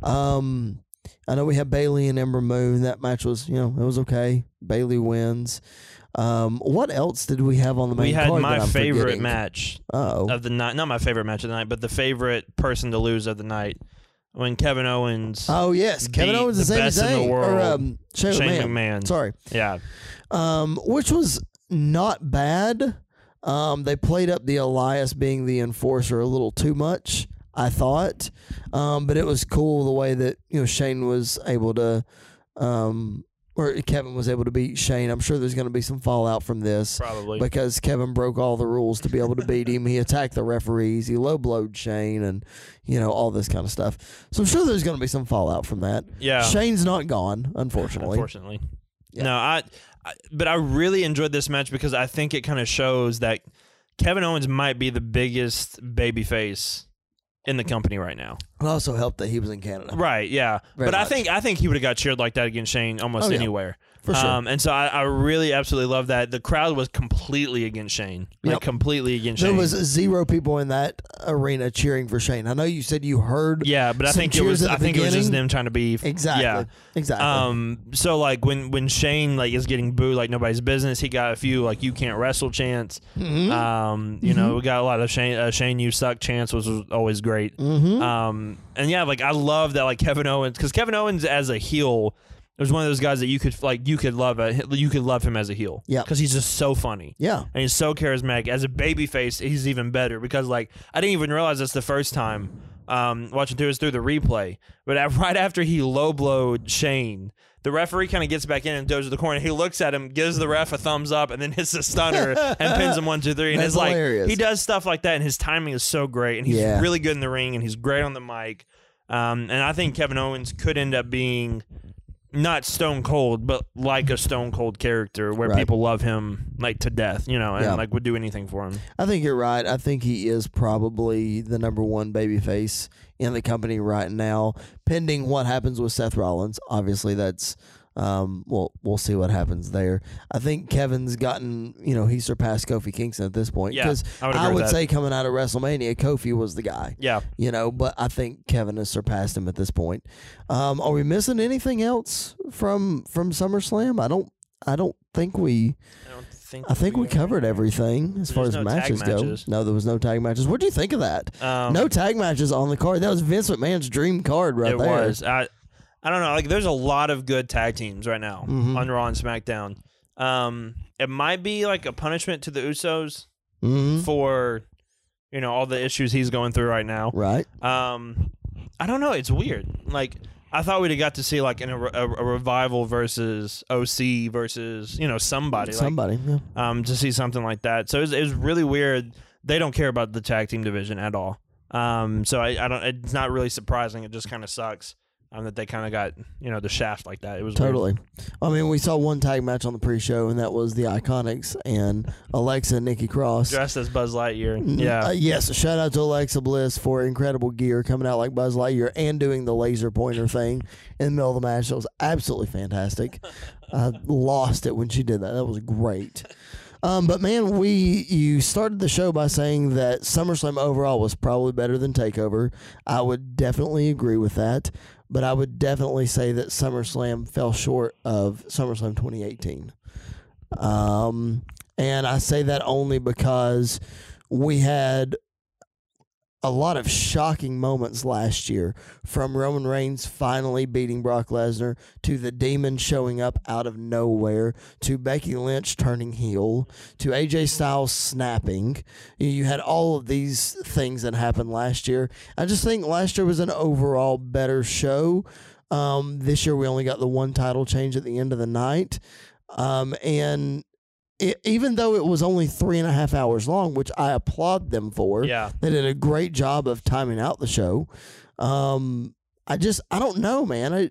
[0.02, 0.80] Um,
[1.28, 2.82] I know we had Bayley and Ember Moon.
[2.82, 4.46] That match was, you know, it was okay.
[4.66, 5.62] Bayley wins.
[6.16, 9.22] Um, what else did we have on the main we had my favorite forgetting?
[9.22, 10.76] match Oh, of the night.
[10.76, 13.44] Not my favorite match of the night, but the favorite person to lose of the
[13.44, 13.78] night
[14.34, 17.30] when Kevin Owens, oh yes, Kevin Owens and the Sami best in the Zayn, or
[17.30, 18.68] world, um, Shane, Shane McMahon.
[19.02, 19.08] McMahon.
[19.08, 19.80] Sorry, Yeah,
[20.32, 22.96] um, which was not bad.
[23.44, 28.32] Um, they played up the Elias being the enforcer a little too much, I thought.
[28.72, 32.06] Um, but it was cool the way that you know Shane was able to,
[32.56, 33.26] um,
[33.56, 35.10] or Kevin was able to beat Shane.
[35.10, 37.40] I'm sure there's going to be some fallout from this probably.
[37.40, 39.86] because Kevin broke all the rules to be able to beat him.
[39.86, 41.08] He attacked the referees.
[41.08, 42.44] He low blowed Shane, and
[42.86, 43.98] you know all this kind of stuff.
[44.32, 46.06] So I'm sure there's going to be some fallout from that.
[46.20, 48.18] yeah, Shane's not gone, unfortunately.
[48.18, 48.60] unfortunately.
[49.12, 49.24] Yeah.
[49.24, 49.64] No, I,
[50.06, 50.14] I.
[50.32, 53.42] But I really enjoyed this match because I think it kind of shows that
[53.98, 56.86] Kevin Owens might be the biggest babyface
[57.46, 58.38] in the company right now.
[58.62, 59.96] It also helped that he was in Canada.
[59.96, 60.60] Right, yeah.
[60.78, 61.10] Very but I much.
[61.10, 63.38] think I think he would have got cheered like that against Shane almost Oh, yeah.
[63.38, 63.78] anywhere.
[64.04, 64.30] For sure.
[64.30, 66.30] Um, and so I, I really absolutely love that.
[66.30, 68.28] The crowd was completely against Shane.
[68.44, 68.62] Like Yep.
[68.62, 69.56] completely against There Shane.
[69.56, 72.46] There was zero people in that arena cheering for Shane.
[72.46, 75.02] I know you said you heard yeah, but I think it was I think it
[75.02, 76.66] was just them trying to be exactly, Yeah.
[76.96, 77.26] exactly.
[77.26, 81.32] Um so like when when Shane like is getting booed like nobody's business, he got
[81.32, 83.00] a few like you can't wrestle chants.
[83.18, 83.52] Mhm.
[83.52, 86.66] Um you know, we got a lot of Shane uh, Shane you suck chants which
[86.66, 87.56] was always great.
[87.58, 88.02] Mhm.
[88.02, 91.58] Um, and yeah, like I love that, like Kevin Owens, because Kevin Owens as a
[91.58, 92.16] heel
[92.62, 95.02] was one of those guys that you could like, you could love, a, you could
[95.04, 96.04] love him as a heel, Yeah.
[96.04, 98.48] because he's just so funny yeah, and he's so charismatic.
[98.48, 102.14] As a babyface, he's even better because like I didn't even realize this the first
[102.14, 106.70] time um, watching through this through the replay, but at, right after he low blowed
[106.70, 107.32] Shane.
[107.64, 109.40] The referee kind of gets back in and goes to the corner.
[109.40, 112.32] He looks at him, gives the ref a thumbs up, and then hits the stunner
[112.60, 113.54] and pins him one, two, three.
[113.54, 114.28] And That's it's like hilarious.
[114.30, 116.82] he does stuff like that, and his timing is so great, and he's Yeah.
[116.82, 118.66] really good in the ring, and he's great on the mic.
[119.08, 121.64] Um, and I think Kevin Owens could end up being
[122.34, 125.58] not Stone Cold, but like a Stone Cold character, where Right.
[125.60, 127.76] people love him like to death, you know, and Yeah.
[127.76, 128.80] like would do anything for him.
[128.98, 129.66] I think you're right.
[129.66, 134.54] I think he is probably the number one babyface in the company right now,
[134.86, 136.60] pending what happens with Seth Rollins.
[136.70, 137.56] Obviously, that's
[137.96, 140.02] um, well, we'll see what happens there.
[140.32, 144.04] I think Kevin's gotten, you know, he surpassed Kofi Kingston at this point Yeah, because
[144.22, 146.96] I would I would say coming out of WrestleMania, Kofi was the guy.
[147.00, 150.04] Yeah, you know, but I think Kevin has surpassed him at this point.
[150.50, 154.00] Um, are we missing anything else from from SummerSlam?
[154.02, 154.32] I don't
[154.66, 155.76] I don't think we
[156.08, 156.66] I don't think.
[156.70, 159.16] I think we covered everything as far as no matches go.
[159.16, 159.48] matches.
[159.48, 160.48] No, there was no tag matches.
[160.48, 161.42] What do you think of that?
[161.44, 163.02] Um, no tag matches on the card.
[163.02, 164.88] That was Vince McMahon's dream card right it there.
[164.88, 165.24] was.
[165.24, 165.48] I,
[166.04, 166.32] I don't know.
[166.34, 168.76] Like, there's a lot of good tag teams right now Mhm.
[168.78, 169.78] on Raw and SmackDown.
[170.18, 173.26] Um, it might be like a punishment to the Usos
[173.62, 174.62] hmm for,
[175.32, 177.12] you know, all the issues he's going through right now.
[177.14, 177.48] Right.
[177.64, 178.32] Um,
[178.80, 179.14] I don't know.
[179.14, 179.66] It's weird.
[179.86, 180.16] Like
[180.52, 185.00] I thought we'd have got to see like in a, a, revival versus OC versus
[185.00, 186.20] you know somebody like Somebody.
[186.28, 186.38] yeah.
[186.56, 187.90] um to see something like that.
[187.90, 189.14] So it was, it really weird.
[189.44, 191.40] They don't care about the tag team division at all.
[191.72, 192.84] Um, so I, I don't.
[192.84, 194.04] It's not really surprising.
[194.04, 194.96] It just kind of sucks.
[195.34, 197.40] Um, that they kind of got you know the shaft like that.
[197.40, 197.74] It was weird.
[197.74, 197.96] Totally.
[198.42, 201.56] I mean, we saw one tag match on the pre-show, and that was the Iconics
[201.66, 203.50] and Alexa and Nikki Cross.
[203.50, 204.62] dressed as Buzz Lightyear.
[204.80, 205.54] Yeah, uh, yes.
[205.54, 209.46] Shout out to Alexa Bliss for incredible gear coming out like Buzz Lightyear and doing
[209.46, 210.62] the laser pointer thing
[211.00, 211.70] in the middle of the match.
[211.70, 213.20] That was absolutely fantastic.
[213.74, 215.34] I lost it when she did that.
[215.34, 216.24] That was great.
[216.84, 217.70] Um, but man, we
[218.10, 222.52] you started the show by saying that SummerSlam overall was probably better than Takeover.
[222.86, 224.70] I would definitely agree with that,
[225.14, 229.72] but I would definitely say that SummerSlam fell short of SummerSlam 2018.
[230.58, 231.44] Um,
[231.78, 233.80] and I say that only because
[234.32, 235.16] we had
[236.44, 238.76] a lot of shocking moments last year
[239.06, 244.54] from Roman Reigns finally beating Brock Lesnar to the demon showing up out of nowhere
[244.82, 248.84] to Becky Lynch turning heel to AJ Styles snapping.
[249.18, 252.10] You had all of these things that happened last year.
[252.38, 255.24] I just think last year was an overall better show.
[255.72, 258.48] Um, this year we only got the one title change at the end of the
[258.48, 259.00] night.
[259.50, 260.66] Um, and
[261.30, 264.72] it, even though it was only three and a half hours long, which I applaud
[264.72, 265.52] them for, yeah.
[265.62, 267.88] they did a great job of timing out the show.
[268.40, 269.16] Um,
[269.48, 270.74] I just, I don't know, man.
[270.74, 270.90] I,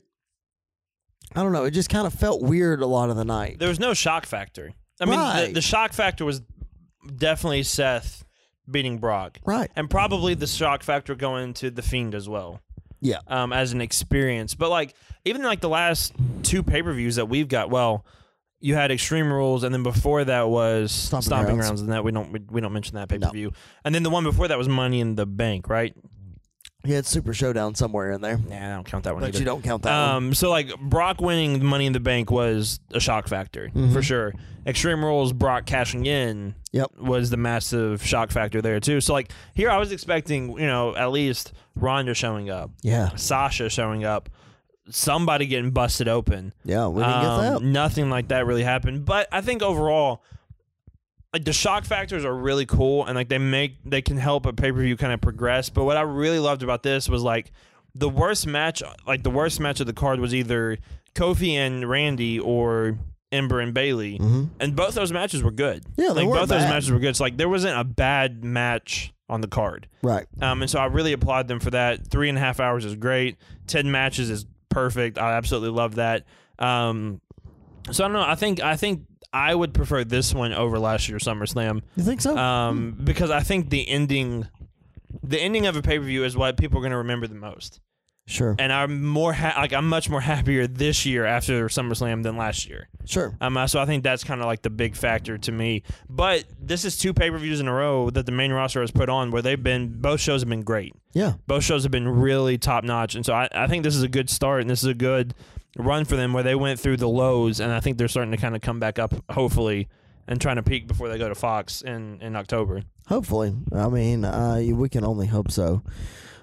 [1.35, 1.65] I don't know.
[1.65, 3.59] It just kind of felt weird a lot of the night.
[3.59, 4.73] There was no shock factor.
[5.01, 6.43] I mean, the, the shock factor was
[7.17, 8.25] definitely Seth
[8.71, 9.71] beating Brock, Right.
[9.75, 12.61] and probably the shock factor going to the Fiend as well.
[13.01, 13.19] Yeah.
[13.27, 14.55] um, as an experience.
[14.55, 16.13] But like even like the last
[16.45, 18.07] two pay per views that we've got, well,
[18.63, 21.67] you had Extreme Rules, and then before that was Stomping Stomping, Grounds.
[21.69, 21.81] Grounds.
[21.83, 23.53] and that we don't we, we don't mention that pay per view.
[23.85, 25.95] And then the one before that was Money in the Bank, right?
[26.85, 29.39] He had Super Showdown somewhere in there, Yeah, I don't count that one but either.
[29.39, 30.17] you don't count that one.
[30.29, 33.93] Um, so like Brock winning Money in the Bank was a shock factor Mhm.
[33.93, 34.33] for sure.
[34.67, 36.91] Extreme Rules, Brock cashing in, Yep.
[36.99, 39.01] was the massive shock factor there too.
[39.01, 43.11] So like here, I was expecting you know at least Ronda showing up, Yeah.
[43.15, 44.29] Sasha showing up,
[44.91, 46.53] somebody getting busted open.
[46.65, 46.89] Yeah.
[46.89, 47.63] We didn't Um, get that.
[47.63, 49.05] Nothing like that really happened.
[49.05, 50.23] But I think overall,
[51.33, 54.53] like the shock factors are really cool and like they make they can help a
[54.53, 55.71] pay per view kind of progress.
[55.71, 57.53] But what I really loved about this was like
[57.95, 60.79] the worst match, like the worst match of the card was either
[61.15, 62.99] Kofi and Randy or
[63.31, 65.85] Ember and Bayley, hmm and both those matches were good.
[65.97, 67.17] Yeah, they like both those matches were good.
[67.17, 69.89] So like there wasn't a bad match on the card.
[70.03, 70.27] Right.
[70.43, 72.07] Um, and so I really applaud them for that.
[72.09, 73.39] Three and a half hours is great.
[73.67, 75.19] Ten matches is perfect.
[75.19, 76.25] I absolutely love that.
[76.59, 77.21] Um,
[77.91, 78.23] so I don't know.
[78.23, 79.03] I think I think
[79.33, 81.83] I would prefer this one over last year's SummerSlam.
[81.97, 82.37] You think so?
[82.37, 84.47] Um, because I think the ending,
[85.23, 87.35] the ending of a pay per view is what people are going to remember the
[87.35, 87.81] most.
[88.27, 88.55] Sure.
[88.59, 92.69] And I'm more ha- like I'm much more happier this year after SummerSlam than last
[92.69, 92.89] year.
[93.05, 93.37] Sure.
[93.41, 95.83] Um, so I think that's kind of like the big factor to me.
[96.09, 98.91] But this is two pay per views in a row that the main roster has
[98.91, 100.95] put on where they've been both shows have been great.
[101.13, 101.35] Yeah.
[101.47, 104.09] Both shows have been really top notch, and so I, I think this is a
[104.09, 105.35] good start and this is a good
[105.79, 108.37] run for them where they went through the lows, and I think they're starting to
[108.39, 109.89] kind of come back up, hopefully,
[110.29, 112.83] and trying to peak before they go to Fox in in October.
[113.09, 113.55] Hopefully.
[113.75, 115.83] I mean, uh, we can only hope so.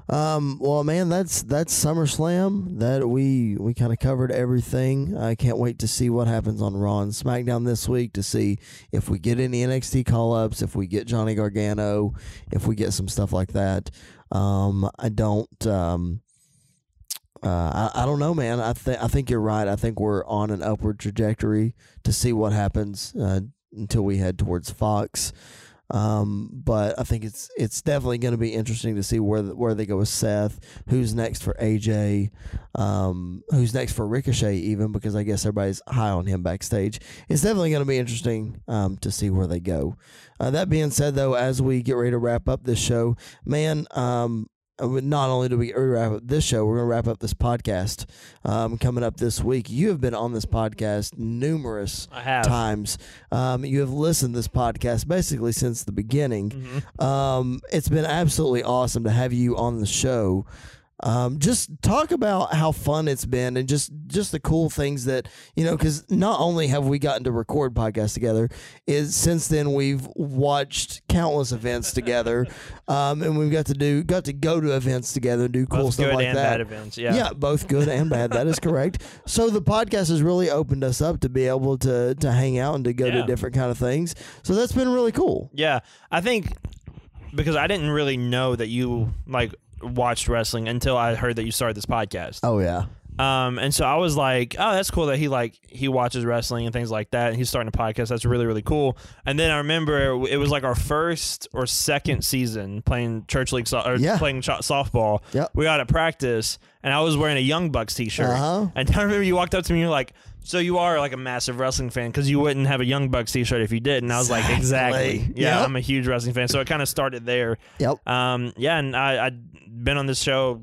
[0.09, 2.79] Um, well, man, that's that's SummerSlam.
[2.79, 5.15] That we we kind of covered everything.
[5.15, 8.57] I can't wait to see what happens on Raw and SmackDown this week to see
[8.91, 12.15] if we get any NXT call ups, if we get Johnny Gargano,
[12.51, 13.91] if we get some stuff like that.
[14.31, 15.67] Um, I don't.
[15.67, 16.21] Um,
[17.43, 18.59] uh, I, I don't know, man.
[18.59, 19.67] I think I think you're right.
[19.67, 23.41] I think we're on an upward trajectory to see what happens uh,
[23.71, 25.33] until we head towards Fox.
[25.91, 29.55] Um, but I think it's it's definitely going to be interesting to see where the,
[29.55, 30.59] where they go with Seth.
[30.89, 32.29] Who's next for AJ?
[32.75, 34.55] Um, who's next for Ricochet?
[34.55, 36.99] Even because I guess everybody's high on him backstage.
[37.27, 39.95] It's definitely going to be interesting um, to see where they go.
[40.39, 43.87] Uh, that being said, though, as we get ready to wrap up this show, man,
[43.91, 44.47] um,
[44.81, 48.05] not only do we wrap up this show, we're going to wrap up this podcast
[48.45, 49.69] um, coming up this week.
[49.69, 52.07] You have been on this podcast numerous
[52.45, 52.97] times.
[53.31, 56.51] Um, you have listened to this podcast basically since the beginning.
[56.51, 57.03] Mhm.
[57.03, 60.45] Um, it's been absolutely awesome to have you on the show.
[61.01, 65.29] Um, just talk about how fun it's been and just just the cool things that
[65.55, 68.49] you know because not only have we gotten to record podcasts together
[68.85, 72.45] is since then we've watched countless events together
[72.89, 75.83] um, and we've got to do got to go to events together and do cool
[75.83, 76.97] Both stuff good like and that bad events.
[76.97, 77.15] Yeah.
[77.15, 77.29] yeah.
[77.33, 78.31] both good and bad.
[78.31, 79.03] That is correct.
[79.25, 82.75] So the podcast has really opened us up to be able to to hang out
[82.75, 84.15] and to go to different kind of things.
[84.43, 85.49] So that's been really cool.
[85.53, 85.79] Yeah,
[86.11, 86.51] I think
[87.33, 91.51] because I didn't really know that you like watched wrestling until I heard that you
[91.51, 92.39] started this podcast.
[92.43, 92.85] Oh yeah,
[93.17, 96.65] Um, and so I was like, oh, that's cool that he like he watches wrestling
[96.65, 97.27] and things like that.
[97.29, 98.07] And he's starting a podcast.
[98.09, 98.97] That's really really cool.
[99.25, 103.67] And then I remember it was like our first or second season playing church league
[103.67, 104.17] so- or Yeah.
[104.17, 105.19] playing softball.
[105.33, 105.51] Yep.
[105.53, 108.27] We got at practice, and I was wearing a Young Bucks t-shirt.
[108.29, 108.67] Uh-huh.
[108.75, 110.13] And I remember you walked up to me and you're like.
[110.43, 113.31] So you are like a massive wrestling fan because you wouldn't have a Young Bucks
[113.31, 115.17] T-shirt if you did, and I was like, Exactly.
[115.35, 115.65] yeah, Yep.
[115.67, 116.47] I'm a huge wrestling fan.
[116.47, 117.57] So it kind of started there.
[117.77, 118.07] Yep.
[118.07, 120.61] Um, yeah, and I, I'd been on this show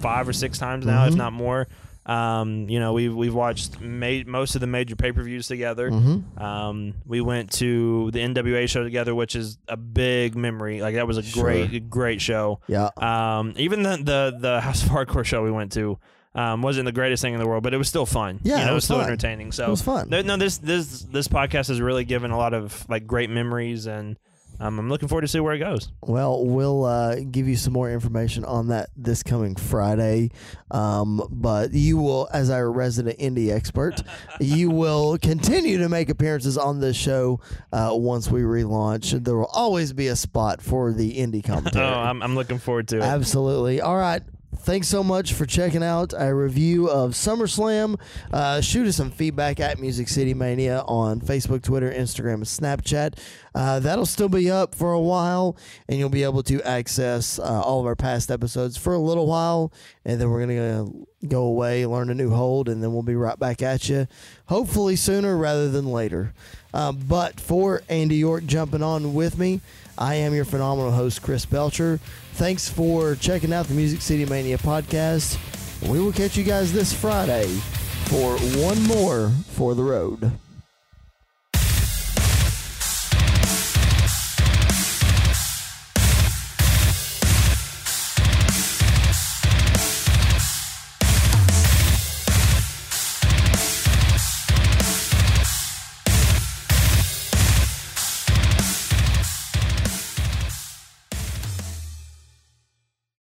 [0.00, 1.18] five or six times now, if Mhm.
[1.18, 1.66] not more.
[2.06, 5.90] Um, you know, we've we've watched ma- most of the major pay per views together.
[5.90, 6.38] Mm-hmm.
[6.42, 10.82] Um, we went to the NWA show together, which is a big memory.
[10.82, 11.44] Like that was a Sure.
[11.44, 12.60] great, great show.
[12.68, 12.90] Yeah.
[12.98, 15.98] Um, even the the the House of Hardcore show we went to.
[16.36, 18.40] Um, wasn't the greatest thing in the world, but it was still fun.
[18.42, 19.06] Yeah, you know, it it was was still fun.
[19.06, 19.52] entertaining.
[19.52, 20.08] So It was fun.
[20.08, 23.86] no, no, this this this podcast has really given a lot of like great memories,
[23.86, 24.16] and
[24.60, 25.90] um, I'm looking forward to see where it goes.
[26.00, 30.30] Well, we'll uh, give you some more information on that this coming Friday.
[30.70, 34.02] Um, but you will, as our resident indie expert,
[34.40, 37.40] you will continue to make appearances on this show
[37.72, 39.22] uh, once we relaunch.
[39.24, 41.84] There will always be a spot for the indie commentary.
[41.86, 43.02] Oh, I'm, I'm looking forward to it.
[43.02, 43.80] Absolutely.
[43.80, 44.22] All right.
[44.56, 48.00] Thanks so much for checking out a review of SummerSlam.
[48.32, 53.18] Uh, shoot us some feedback at Music City Mania on Facebook, Twitter, Instagram, and Snapchat.
[53.54, 55.56] Uh, that'll still be up for a while,
[55.88, 59.26] and you'll be able to access uh, all of our past episodes for a little
[59.26, 59.72] while.
[60.04, 63.16] And then we're going to go away, learn a new hold, and then we'll be
[63.16, 64.06] right back at you,
[64.46, 66.32] hopefully sooner rather than later.
[66.72, 69.60] Um, but for Andy York jumping on with me,
[69.96, 71.98] I am your phenomenal host, Chris Belcher.
[72.34, 75.38] Thanks for checking out the Music City Mania podcast.
[75.88, 77.46] We will catch you guys this Friday
[78.06, 80.32] for one more for the road.